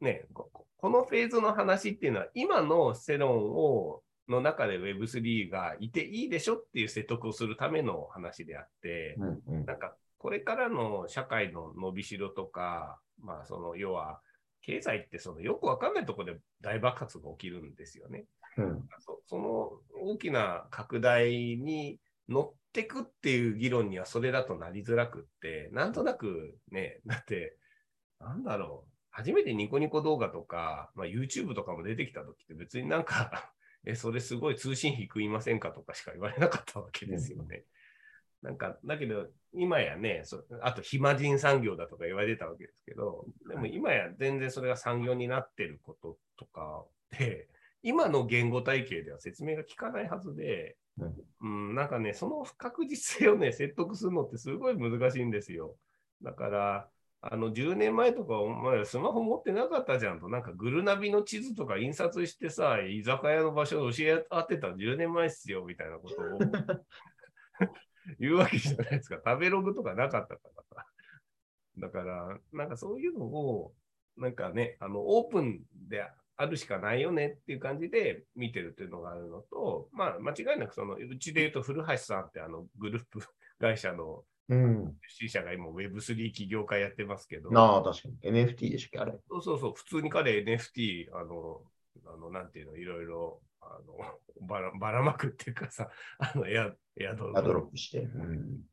[0.00, 9.66] ね、ここのフェーズの話っていうのは、今の世論をの中で Web3 がいていいでしょっていう説得をするための話であって、うんうん。
[9.66, 14.20] なんかこれからの社会の伸びしろとか、まあその要は
[14.62, 18.26] 経済ってそのよくわかんないところで大爆発が起きるんですよね。
[18.56, 27.56] うんそその大きな拡大に乗ってくっていう議論にはそれだとなりづらくって、なんとなくね、だって、
[28.20, 33.52] なんだろう、初めてニコニコ動画とか、まあ、YouTube とかも出てきた時って別になんか、
[33.84, 37.64] え、それすごい通信費食いませんかとかしか言われなかったわけですよね。
[38.42, 46.84] なんか、だけど、今やね、そあと暇人産業だとか言われてたわけですけど、でも今や全然それが産業になってることとか
[47.18, 47.48] で、
[47.82, 50.76] 今の言語体系では説明が効かないはずで、
[51.40, 55.76] うん、なんかね、その不確実性をね、説得するのってすごい難しいんですよ。
[56.22, 56.88] だから、
[57.20, 66.38] あの10年前とか、お前スマホ持ってなかったじゃんと、なんかグルナビの地図とか印刷してさ、居酒屋の場所を教え合ってたの10年前っすよ、みたいなことを
[68.18, 69.20] 言うわけじゃないですか。
[69.24, 70.86] 食べログとかなかったからさ。
[71.78, 73.72] だから、なんかそういうのを、
[74.16, 76.04] なんかね、あの、オープンで
[76.36, 83.20] あるしかないよねっていう感じで見てるっていうのがあるのと、まあ、間違いなくその、うちで言うと古橋さんってあの、グループ
[83.58, 84.96] 会社のうん。
[85.18, 88.32] 出身者が今 Web3 起業家やってますけど、なあ、確かに。
[88.46, 89.18] NFT でしたっけあれ。
[89.30, 91.62] そうそうそう、普通に彼 NFT、あの、
[92.06, 98.00] あのなんていうの、いろいろ、あのばらばらまくっていうかさ、 あのエアエアドロップアドロップして。
[98.00, 98.64] うん。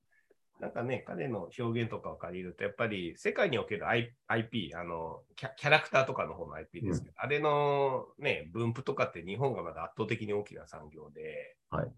[0.60, 11.92] なんかね、彼の表現とかを借りると、やっぱり世界における I- IP、あのキャ、キャラクターとかの方の IP ですけど、あれのね、分布とかって日本がまだ圧倒的に大きな産業で、はい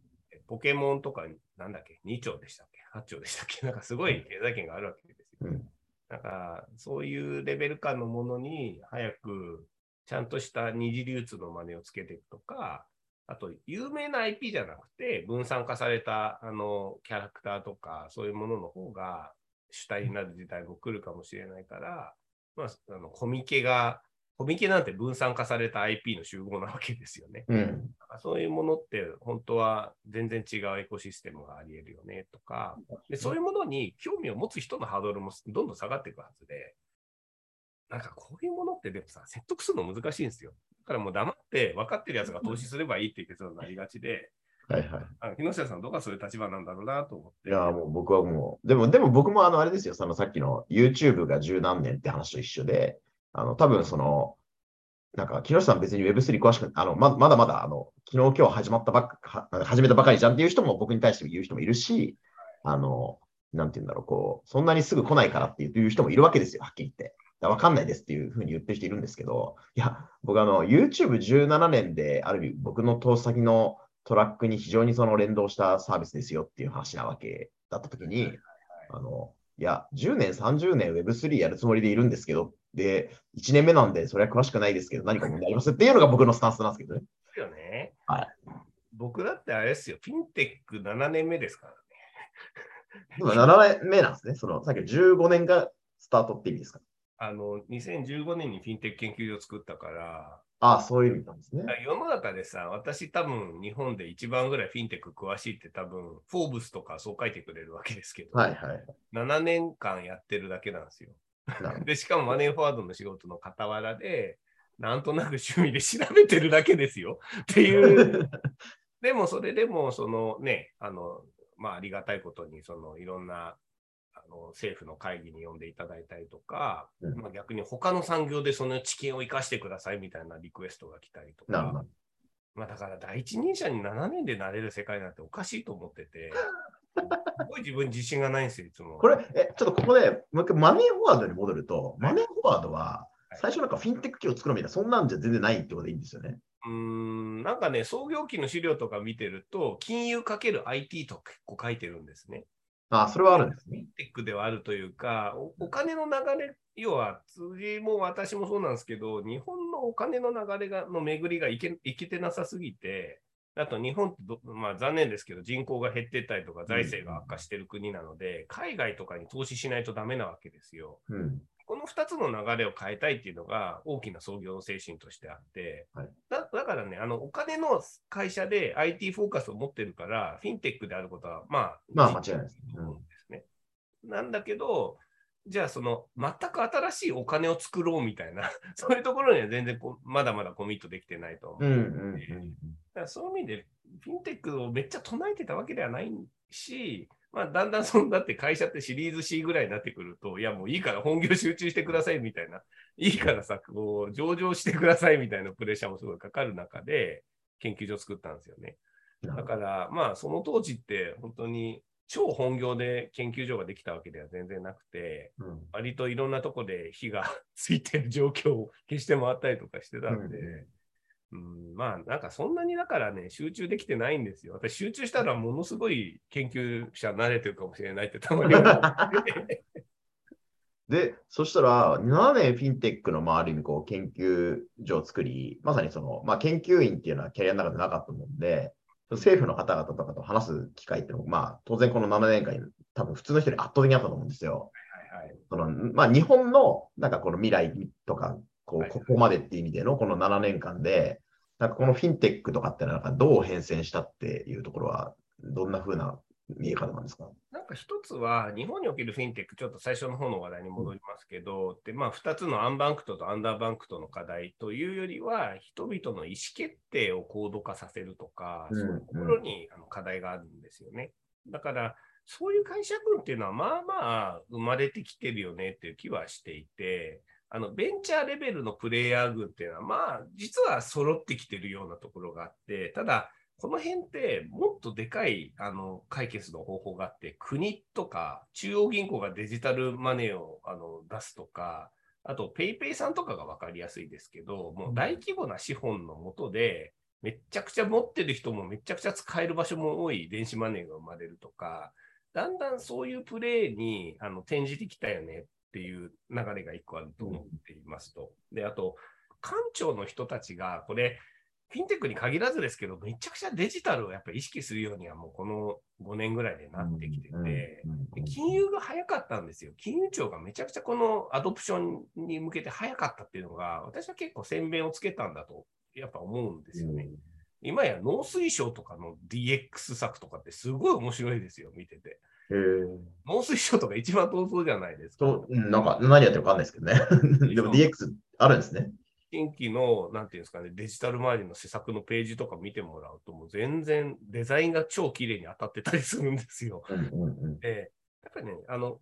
[0.52, 1.26] ポケモンとか、
[1.58, 5.28] なんだっけ、2兆でしたっけ、8兆でしたっけ、 なんかすごい経済圏があるわけですよ。
[5.42, 5.70] うん。
[6.10, 9.66] なんか、そういうレベル感のものに早く、
[10.06, 12.86] ちゃんとした二次流通の真似をつけていくとか、
[13.28, 19.32] あと、有名な IP じゃなくて、分散化されたあのキャラクターとか、そういうものの方が
[19.70, 22.14] 主体になる時代も来るかもしれないから、
[22.56, 24.02] まあ、あのコミケが、
[24.38, 27.46] コミケなんて分散化された IP の集合なわけですよね。
[27.48, 27.90] うん。
[28.20, 32.76] そういうものって本当は全然違うエコシステムがあり得るよねとか、
[33.08, 36.76] でそういうものに興味を持つ人のハードルもどんどん下がっていくはずで、
[37.92, 40.52] なんかこういうものってでもさ、説得するの難しいんですよ。
[40.80, 44.32] だからもう黙って分かってるやつが投資すればいいっていう結論になりがちで、
[44.70, 45.06] はいはい。
[45.20, 47.50] あ木下さんとかそういう立場なんだろうなと思って。
[47.50, 52.98] いや、もう僕はもう、でも、でも僕もあの、あれですよ、そのさっきの YouTube が十何年って話と一緒で、
[53.34, 54.36] あの、多分その、
[55.18, 62.16] なんか、木下さん別に Web3 詳しく、あの、ままだまだ、あの、昨日今日始まったばっか、は始めたばかりじゃんっていう人も僕に対して言う人もいるし、
[62.64, 63.20] あの、
[63.52, 67.16] なんて言うんだろう、こう、そんなにすぐ来ないからっていう人もいるわけですよ、はっきり言って。
[67.50, 78.32] わかんないですっていうふうに言ってる人いるんですけど、いや、僕あの、YouTube17 年で、ある意味僕の投資先のトラックに非常にその連動したサービスですよっていう話なわけだったときに、
[78.90, 87.02] あの、いや、10年、30年 Web3 やるつもりでいるんですけど、で、1年目なんで、それは詳しくないですけど、何か問題ありますっていうのが僕のスタンスなんですけどね。
[87.02, 87.94] ですよね。
[88.08, 88.28] はい
[88.94, 91.78] 僕だってあれですよ、フィンテック7年目ですからね。
[93.18, 94.36] 今7年目なんですね。
[94.36, 96.82] その、さっき15年がスタートって意味ですか？
[97.24, 101.64] あの、2015年にフィンテック研究所を作ったから、ああ、そういう意味なんですね。
[101.86, 108.84] 世の中でさ、私多分日本で一番ぐらいフィンテック詳しいって多分、フォーブスとかそう書いてくれるわけですけど、はいはい。
[109.14, 111.12] 7年間やってるだけなんですよ。
[111.86, 114.40] で、しかもマネーフォワードの仕事の傍らで、
[114.80, 117.20] なんとなく趣味で調べてるだけですよ。
[117.42, 118.30] っていう。
[119.00, 121.24] でもそれでも、そのね、あの、
[121.58, 123.58] まあありがたいことに、そのいろんな
[124.14, 131.84] あの政府の会議に呼んでいただいたりとか、うんまあ、逆に他の産業でその知見を生かしてくださいみたいなリクエストが来たりとか
[132.56, 136.32] まあだから第一人者に7年でなれる世界なんておかしいと思ってて、
[136.96, 138.98] すごい自分に自信がないんですよ、いつも。
[138.98, 146.38] これ、え、ちょっとここで、もう一回マネーフォワードに戻ると、マネーフォワードははい最初なんかフィンテック機を作るみたいな、そんなんじゃ全然ないってことでいいんですよね。
[146.66, 152.44] うーん、なんかね、創業期の資料とか見てると、金融かける IT と結構書いてるんですね。
[152.92, 153.86] ああ、それはあるんですね。
[153.96, 163.22] テックではあるというか、おお金の流れ、要は辻も私もそうなんですけど、日本のお金の流れがの巡りがいけいけてなさすぎて、
[163.56, 171.00] あと日本ってど、まあ、残念ですけど、人口が減ってったりとか、財政が悪化してる国なので、海外とかに投資しないとダメなわけですよ。
[171.10, 171.42] うん。
[171.72, 176.10] この2つの流れを変えたいっていうのが大きな創業の精神としてあって、はい。
[176.30, 182.56] だだからね、あのお金の会社で IT フォーカスを持ってるから、フィンテックであることは、まあ、まあ間違いないです。
[182.58, 182.94] ねうん。
[182.96, 183.46] ですね。
[184.04, 184.98] なんだけど、
[185.48, 191.64] じゃあその全く新しいお金を作ろうみたいな、 そういうところには全然こうまだまだコミットできてないと思う。
[191.64, 192.20] うんうんうん。
[192.94, 193.68] だからそういう意味で、
[194.02, 196.12] フィンテックをめっちゃ唱えてたわけではない
[196.50, 202.62] し、まあ、だんだんそんだって会社ってシリーズ C ぐらいになってくると、いやもういいから本業集中してくださいみたいな、
[202.98, 207.24] いいからさ、こう上場してくださいみたいなプレッシャーもすごいかかる中で、
[207.60, 208.76] 研究所を作ったんですよね。
[209.24, 215.60] うんだから、まあ、その当時って本当に超本業で研究所ができたわけでは全然なくて、うん。
[215.72, 217.24] 割といろんなとこで火が
[217.56, 220.66] ついてる状況を消して回ったりとかしてたんで、
[221.32, 224.54] うん、まあなんかそんなにだからね、集中できてないんですよ。
[224.54, 229.64] 私集中したらものすごい研究者になれてるかもしれないってたまに思って。
[230.90, 238.74] で、そしたら、7年フィンテックの、まあ、ある意味、こう、研究所を作り、まさにその、まあ、研究員っていうのはキャリアの中でなかったと思うんで、
[239.10, 242.60] 政府の方々とかと話す機会っていうのも、まあ、当然この7年間に、
[242.94, 244.72] 多分普通の人に圧倒的にあったと思うんですよ。
[245.14, 247.74] はいはいその、まあ、日本の、なんかこの未来
[248.06, 248.38] とか、
[248.72, 251.20] こう、はいここまでっていう意味でのこの7年間で、
[251.60, 255.14] なんかこのフィンテックとかってなんかどう変遷したっていうところは、
[255.44, 256.18] どんな風な
[256.58, 257.30] 見え方なんですか？
[257.52, 271.12] なんか一つは、日本におけるフィンテック、ちょっと最初の方の話題に戻りますけど、でまあ、2つのアンバンクトとアンダーバンクトの課題というよりは、人々の意思決定を高度化させるとか、うんそういうところにあの課題があるんですよね。
[271.48, 271.96] だから、
[272.26, 277.22] そういう会社群っていうのは、まあまあ生まれてきてるよねっていう気はしていて、
[277.54, 291.92] あのベンチャーレベルのプレイヤー群っていうのは、まあ、実は揃ってきてるようなところがあって、ただ、この辺ってもっとでかいあの解決の方法があって、国とか中央銀行がデジタルマネーをあの出すとか、
[292.24, 301.92] あと PayPay さんとかが分かりやすいですけど、もう大規模な資本のもとで、めっちゃくちゃ持ってる人もめちゃくちゃ使える場所も多い電子マネーが生まれるとか、
[302.34, 308.32] だんだんそういうプレーにあの転じてきたよねっていう流れが一個あると思っていますと。
[308.52, 308.96] で、あと、
[309.42, 311.20] 官庁の人たちが、これ、
[311.72, 317.84] フィンテックに限らずですけど、めちゃくちゃデジタルをやっぱり意識するようにはもうこの5年ぐらいでなってきてて、
[318.26, 319.72] 金融が早かったんですよ。
[319.78, 327.10] 金融庁がめちゃくちゃこのアドプションに向けて早かったっていうのが、私は結構先鞭をつけたんだと、やっぱ思うんですよね。
[327.62, 332.20] 今や農水省とかの DX 策とかってすごい面白いですよ、見てて。
[332.52, 335.26] へー農水省とか一番遠そうじゃないですか。
[335.50, 337.56] なんか何やってるかわかんないですけどね。
[337.56, 338.92] でも DX あるんですね。
[339.32, 346.84] 新規の、なんていうんですかね、デジタル周りの施策のページとか見てもらうと、もう全然デザインが超綺麗に当たってたりするんですよ。
[346.90, 347.92] うんうんうんで、
[348.24, 349.00] やっぱりね、あの、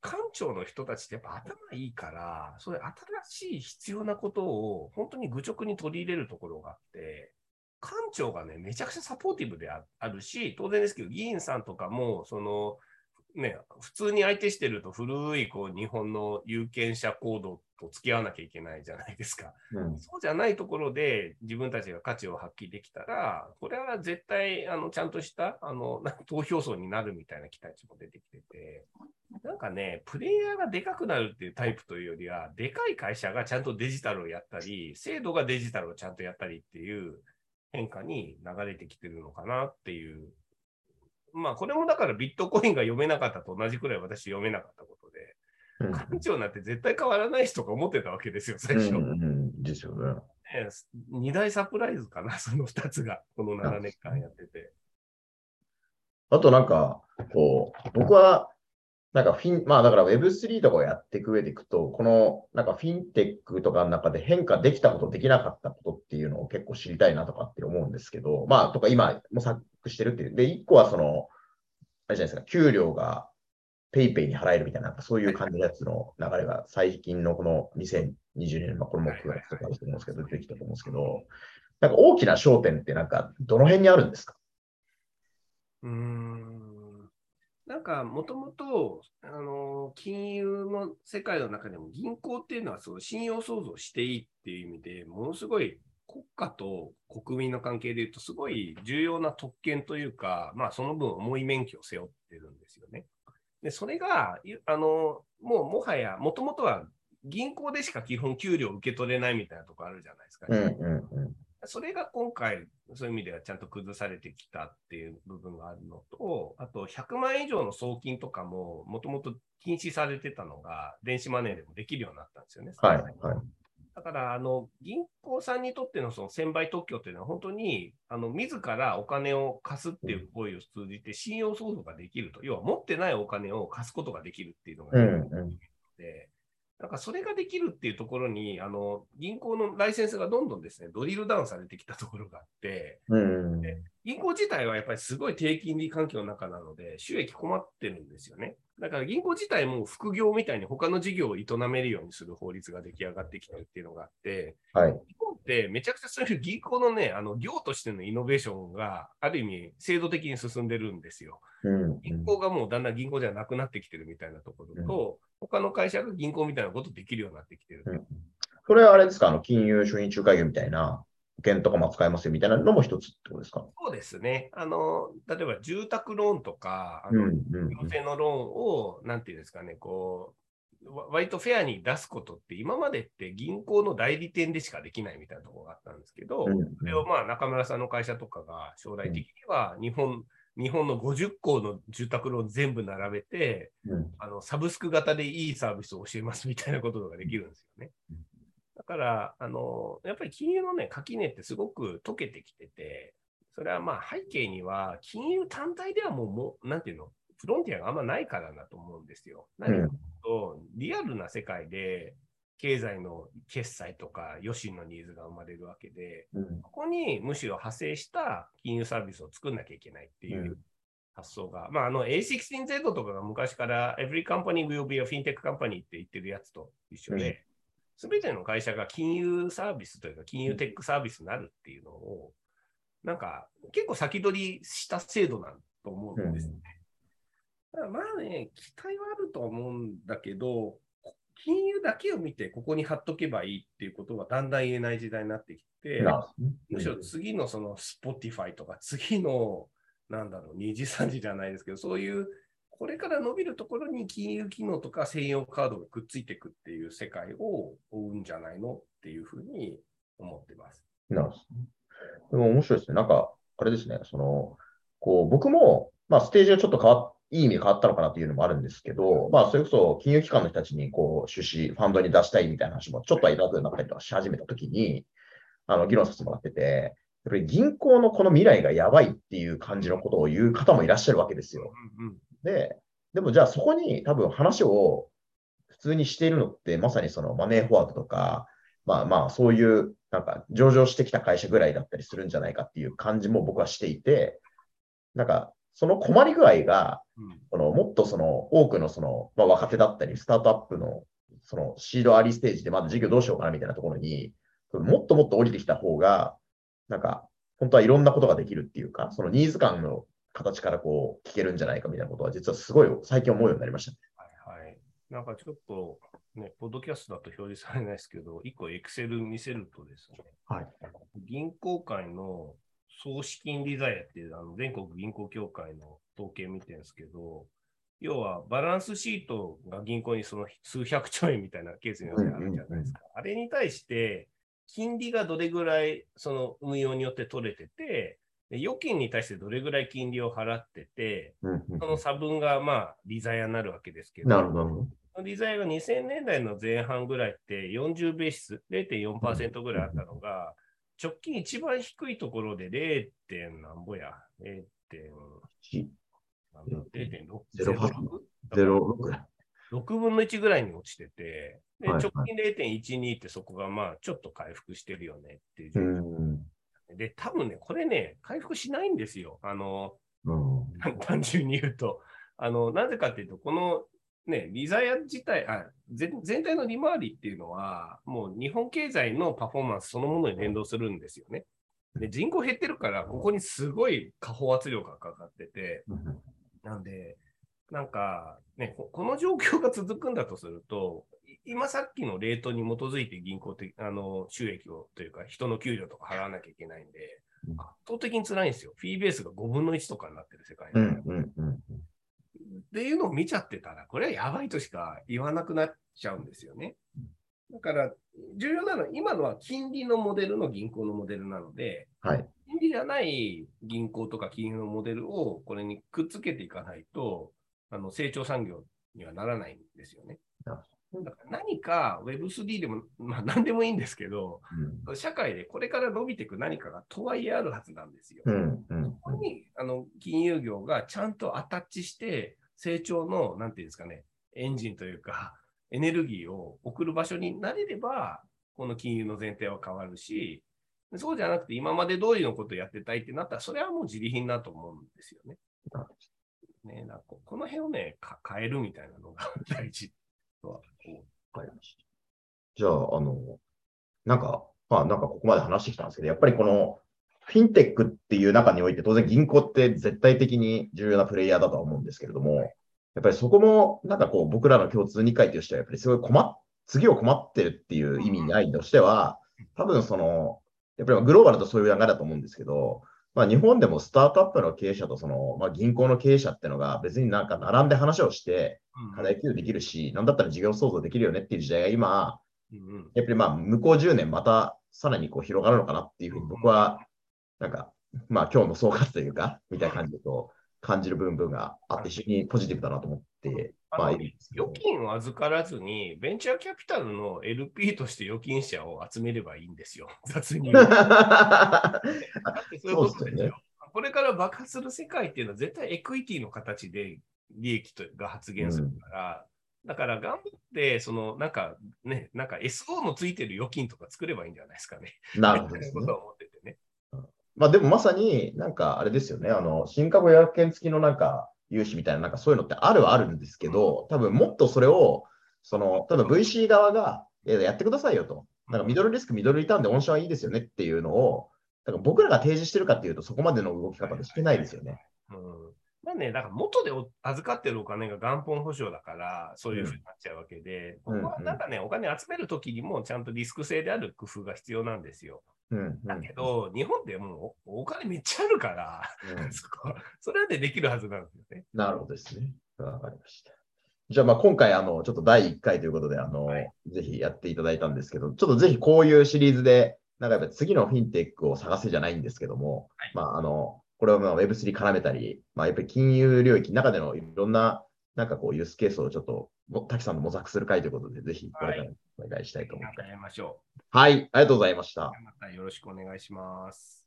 [0.00, 2.80] 官庁の人たちってやっぱ頭いいから、そういう
[3.24, 7.32] 新しい必要なことを本当に愚直に取り入れるところがあって、
[7.80, 12.78] 官庁がね、めちゃくちゃサポーティブでああるし、当然ですけど、議員さんとかも、その、
[13.34, 19.52] ね、普通に相手してると古いこう日本の有権者行動と付き合わなきゃいけないじゃないですか。
[19.72, 28.86] うんそうじゃないところで自分たちが価値を発揮できたら、これは絶対あのちゃんとしたあのなんか投票層になるみたいな期待値も出てきてて、
[29.42, 37.20] なんかね、プレイヤーがでかくなるっていうタイプというよりは、でかい会社がちゃんとデジタルをやったり、制度がデジタルをちゃんとやったりっていう
[37.72, 40.28] 変化に流れてきてるのかなっていう。
[41.32, 45.36] まあ、これもだからビットコインが読めなかったと同じくらい私読めなかったことで、
[45.80, 48.88] うん官庁なんて絶対変わらないしとか思ってたわけですよ、最初。
[48.88, 50.14] うんうんうんですよね。
[50.14, 50.68] ね
[51.10, 54.72] 二大サプライズかな、 その2つが、この7年間やってて。
[56.30, 57.02] あとなんか、
[57.32, 58.50] こう、僕は、
[59.12, 70.34] なんかフィン、まあだから Web3 とかをやっていく上でいくと、このなんかフィンテックとかの中で変化できたこと、できなかったことっていうのを結構知りたいなとかって思うんですけど、まあとか今模索してるっていう。
[70.34, 71.28] で、一個はその、
[72.06, 73.30] あれじゃないですか、給料が
[73.94, 81.22] PayPay に払えるみたいな、なんかそういう感じのやつの流れが最近のこの2020年、まあこれも9月とかだと思うんですけど、出てきたと思うんですけど、
[81.80, 84.36] なんか大きな焦点ってなんかどの辺にあるんですか？
[85.82, 87.10] うーん。
[87.66, 95.78] なんか、もともと、あの、金融の世界の中でも銀行っていうのは、その信用創造していいっていう意味でものすごい
[96.08, 103.04] 国家と国民の関係でいうと、すごい重要な特権というか、まあ、その分重い免許を背負ってるんですよね。
[103.62, 106.84] で、それが、いあの、もうもはや、もともとは
[107.24, 110.46] 銀行でしか基本給料を受け取れないみたいなとこあるじゃないですか。
[110.48, 111.36] うんうんうん。
[111.64, 122.72] それが今回、そういう意味ではちゃんと崩されてきたっていう部分があるのと、あと100万以上の送金とかも、もともと禁止されてたのが、電子マネーでもできるようになったんですよね。
[122.78, 123.36] はいはい。
[123.98, 132.44] だから、あの、銀行さんにとってのその専売特許っていうのは、本当に、あの、自らお金を貸すっていう行為を通じて信用創造ができると。
[132.44, 135.58] 要は、持ってないお金を貸すことができるっていうのが、うんうん
[135.96, 136.28] で、
[136.78, 143.62] なんかそれができるっていうところに、あの銀行のライセンスがどんどんですね、ドリルダウンされてきたところがあって、うん
[144.04, 148.56] 銀行自体はやっぱりすごい低金利環境の中なので、収益困ってるんですよね。
[148.80, 161.40] だから銀行自体も副業みたいに他の事業を営めるようにする法律が出来上がってきてるっていうのがあって、はい、日本ってめちゃくちゃそういう銀行のね、あの業としてのイノベーションがある意味制度的に進んでるんですよ。
[161.64, 167.82] うん、銀行がもうだんだん銀行じゃなくなってきてるみたいなところと、うん、他の会社が銀行みたいなことできるようになってきてる。
[167.84, 168.06] うん、
[168.64, 171.02] それはあれですか、あの金融商品仲介業みたいな？
[171.38, 173.66] 保険とかも使えますよみたいなのも一つってことですか？
[173.80, 174.50] そうですね。
[174.52, 180.38] あの、例えば住宅ローンとか、あの、行政のローンを、なんていうんですかね、こう、
[181.10, 190.24] 割とフェアに出すことって今までって銀行の代理店でしかできないみたいなところがあったんですけど、うんうん、それをまあ中村さんの会社とかが将来的には日本、
[190.56, 197.90] うん、日本の50校の住宅ローン全部並べて、うん、あのサブスク型でいいサービスを教えますみたいなことができるんですよね。
[198.78, 203.12] だから、あの、やっぱり金融のね、垣根ってすごく溶けてきてて、
[203.56, 207.08] それはまあ背景には、金融単体ではもう、もなんていうの、
[207.38, 209.48] フロンティアがあんまないからだと思うんですよ。
[209.58, 212.14] 何かと、リアルな世界で、
[212.58, 220.58] 経済の決済とか余震のニーズが生まれるわけで、うん、ここにむしろ派生した金融サービスを作んなきゃいけないっていう
[221.14, 227.44] 発想が、うん、まあ、あの A16Z とかが昔から Every company will be a fintech company って言ってるやつと一緒で、
[227.98, 232.32] すべての会社が金融サービスというか、金融テックサービスになるっていうのを、
[233.02, 236.54] なんか結構先取りした制度なんと思うんですね。
[237.72, 240.78] だからまあね、期待はあると思うんだけど、
[241.44, 246.04] 金融だけを見てここに貼っとけばいいっていうことはだんだん言えない時代になってきて、
[246.70, 249.68] むしろ次のその Spotify とか次の
[250.08, 252.28] なんだろう、2次3次じゃないですけど、そういう
[252.78, 259.76] これから伸びるところに金融機能とか専用カードがくっついていくっていう世界を追うんじゃないのっていうふうに
[260.18, 260.84] 思ってます。
[261.10, 261.36] なるほど。
[262.30, 262.94] でも面白いですね。
[262.94, 264.56] なんか、あれですね、その、
[265.00, 275.04] こう、僕も、まあ、ステージがちょっと変わいい意味で変わったのかなっていうのもあるんですけど、まあ、それこそ金融機関の人たちに、こう、出資、ファンドに出したいみたいな話もちょっとはいただくなったりとかし始めたときに、
[275.66, 281.72] あの、議論させてもらってて、やっぱり銀行のこの未来がやばいっていう感じのことを言う方もいらっしゃるわけですよ。
[281.98, 282.76] うんうん、で、
[283.14, 285.08] でもじゃあそこに多分話を
[285.68, 288.46] 普通にしているのってまさにそのマネーフォワードとか、
[288.84, 294.40] まあまあそういうなんか上場してきた会社ぐらいだったりするんじゃないかっていう感じも僕はしていて、
[295.14, 297.02] なんかその困り具合が、
[297.50, 301.04] このもっとその多くのその、まあ、若手だったり、スタートアップの
[301.42, 304.32] そのシードアリーステージでまだ事業どうしようかなみたいなところに、
[304.72, 306.36] もっともっと降りてきた方が、
[306.88, 307.28] なんか
[307.58, 310.04] 本当はいろんなことができるっていうか、そのニーズ感の
[310.38, 313.98] 形からこう聞けるんじゃないかみたいなことは、実はすごい最近思うようになりました、ね。
[314.16, 314.24] は
[314.56, 314.78] いはい。
[315.10, 315.98] なんかちょっと、
[316.36, 320.66] ね、ポッドキャストだと表示されないですけど、1個エクセル見せるとですね、はい、
[321.16, 322.54] 銀行界の
[323.02, 327.46] 総資金利ザヤっていうあの全国銀行協会の統計見てるんですけど、
[328.00, 333.00] 要はバランスシートが銀行にその数百兆円みたいなケースにあるじゃないですか。
[333.14, 334.28] あれに対して、
[334.68, 338.18] 金利がどれぐらいその運用によって取れてて、
[338.50, 341.34] 預金に対してどれぐらい金利を払ってて、
[341.80, 344.86] その差分がまあ利ザヤになるわけですけど、なるほ
[345.16, 345.22] ど。
[345.22, 350.54] 利ザヤが2000年代の前半ぐらいって40ベース、0.4%ぐらいあったのが、
[351.02, 353.10] 直近一番低いところで 0.
[353.28, 355.86] 点なんぼや、0.6
[356.92, 357.40] 0.6
[359.70, 366.38] 6分の1ぐらいに落ちてて、で直近0.12ってそこがまあちょっと回復してるよねっていう状況。
[366.96, 369.38] で、多分ね、これね、回復しないんですよ。
[369.42, 372.00] あの、うん、単純に言うと。
[372.36, 373.84] あの、なぜかっていうと、この
[374.28, 381.44] ね、リザヤ自体あ全、全体の利回りっていうのは、もう日本経済のパフォーマンスそのものに連動するんですよね。
[381.98, 385.84] で、人口減ってるから、ここにすごい下方圧力がかかってて、
[386.62, 387.16] なんで、
[387.70, 391.04] なんか、ね、この状況が続くんだとすると、
[391.48, 397.22] 今さっきのレートに基づいて銀行ってあの収益をというか人の給料とか払わなきゃいけないんで、
[397.56, 398.72] 圧倒的に辛いんですよ。
[398.76, 400.80] フィーベースが5分の1とかになってる世界で。
[400.80, 401.56] うんうんうん、っ
[402.74, 406.76] ていうのを見ちゃってたら、これはやばいとしか言わなくなっちゃうんですよね。
[407.50, 407.92] だから、
[408.36, 417.32] 重要なのは、今のは金利のモデルの銀行のモデルなので、はい、金利じゃない銀行とか金融のモデルをこれにくっつけていかないと、
[417.70, 420.18] あの成長産業にはならないんですよね。
[420.94, 424.40] だから何か Web3 でも、まあ何でもいいんですけど、
[424.86, 428.22] うん、社会でこれから伸びていく何かがとはいえあるはずなんですよ。
[428.24, 435.34] うんうん、ここにあの金融業がちゃんとアタッチして成長の、なんていうんですかね、エンジンというか、
[435.70, 438.22] エネルギーを送る場所になれれば、
[438.56, 440.42] この金融の前提は変わるし、
[440.96, 445.36] そうじゃなくて今まで通りのことをやってたいってなったら、それはもう自利品だと思うんですよね。
[446.64, 449.90] ねなんかこの辺をね、変えるみたいなのが大事。
[449.90, 449.94] と
[450.42, 450.60] は思
[451.40, 451.44] う。
[451.44, 451.84] いました。
[452.56, 453.16] じゃあ、あの、
[454.04, 456.80] なんか、まあなんかここまで話してきたんですけど、やっぱりこの
[457.20, 462.36] フィンテックっていう中において当然銀行って絶対的に重要なプレイヤーだとは思うんですけれども、
[462.94, 469.18] やっぱりそこもなんかこう僕らの共通理解としてはやっぱりすごい困っ、次を困ってるっていう意味ないとしては、
[469.56, 470.40] 多分その、
[470.76, 472.82] やっぱりグローバルとそういう流れだと思うんですけど、
[473.14, 478.60] まあ、日本でもスタートアップの経営者とその、まあ、銀行の経営者っていうのが別になんか並んで話をして
[478.94, 482.20] 課題共有できるし、なんだったら事業創造できるよねっていう時代が今、
[482.94, 486.78] やっぱりまあ向こう10年またさらにこう広がるのかなっていうふうに僕は
[487.40, 487.72] なんか
[488.08, 490.30] まあ今日の総括というかみたいな感じでと
[490.60, 493.04] 感じる部分があって非常にポジティブだなと思って、
[493.70, 494.08] まあ、預
[494.54, 500.52] 金を預からずに、ベンチャーキャピタルの LP として預金者を集めればいいんですよ、 雑に。
[500.56, 500.62] そう
[502.70, 503.38] いうことですよ。
[503.72, 506.98] これから爆発する世界っていうのは絶対エクイティの形で
[507.32, 509.26] 利益とが発現するから、
[509.64, 510.20] うん、だから頑張っ
[510.54, 514.98] て、そのなんかね、なんか SO のついてる預金とか作ればいいんじゃないですかね。
[515.16, 516.56] なるほど、ね、こと思っててね。
[517.36, 525.04] まあでもまさになんかあれですよね、あの新株予約券付きのなんか融資みたいな、なんかそういうのってあるはあるんですけど、多分もっとそれを、
[525.42, 528.26] その、多分 VC 側が、やってくださいよと。
[528.48, 531.28] なんかミドルリスク、ミドルリターンで御社はいいですよねっていうのを、
[531.64, 534.82] だから僕らが提示してるかっていうと、そこまでの動き方でしてないですよね。
[535.10, 535.16] うん、
[535.82, 536.70] まあね、だから元で
[537.02, 545.22] 預かってるお金が元本保証だから、そういうふうになっちゃうわけで、うん、ここはなんかね、お金集めるときにもちゃんとリスク性である工夫が必要なんですよ。
[545.84, 548.82] だけど、日本でもうお金めっちゃあるから、
[549.24, 551.44] うん、そこそれでできるはずなんですよね。
[551.54, 552.34] なるほどですね。
[552.58, 553.32] わかりました。
[553.90, 567.64] じゃあ、まあ今回、あの、ちょっと第1回ということで、あの、はい、ぜひやっていただいたんですけど、ちょっとぜひこういうシリーズで、なんかやっぱ次のフィンテックを探せじゃないんですけども、はい、まあ、あの、これをまあ Web3 絡めたり、まあ、やっぱり金融領域の中でのいろんな、
[567.96, 569.30] なんかこう、ユースケースをちょっと、
[569.68, 571.70] 滝さんの模索する会ということで、ぜひこれから
[572.06, 572.80] お願いしたいと思います。
[572.80, 572.90] はい、
[573.70, 574.92] はい、ありがとうございました。
[575.02, 576.77] またよろしくお願いします。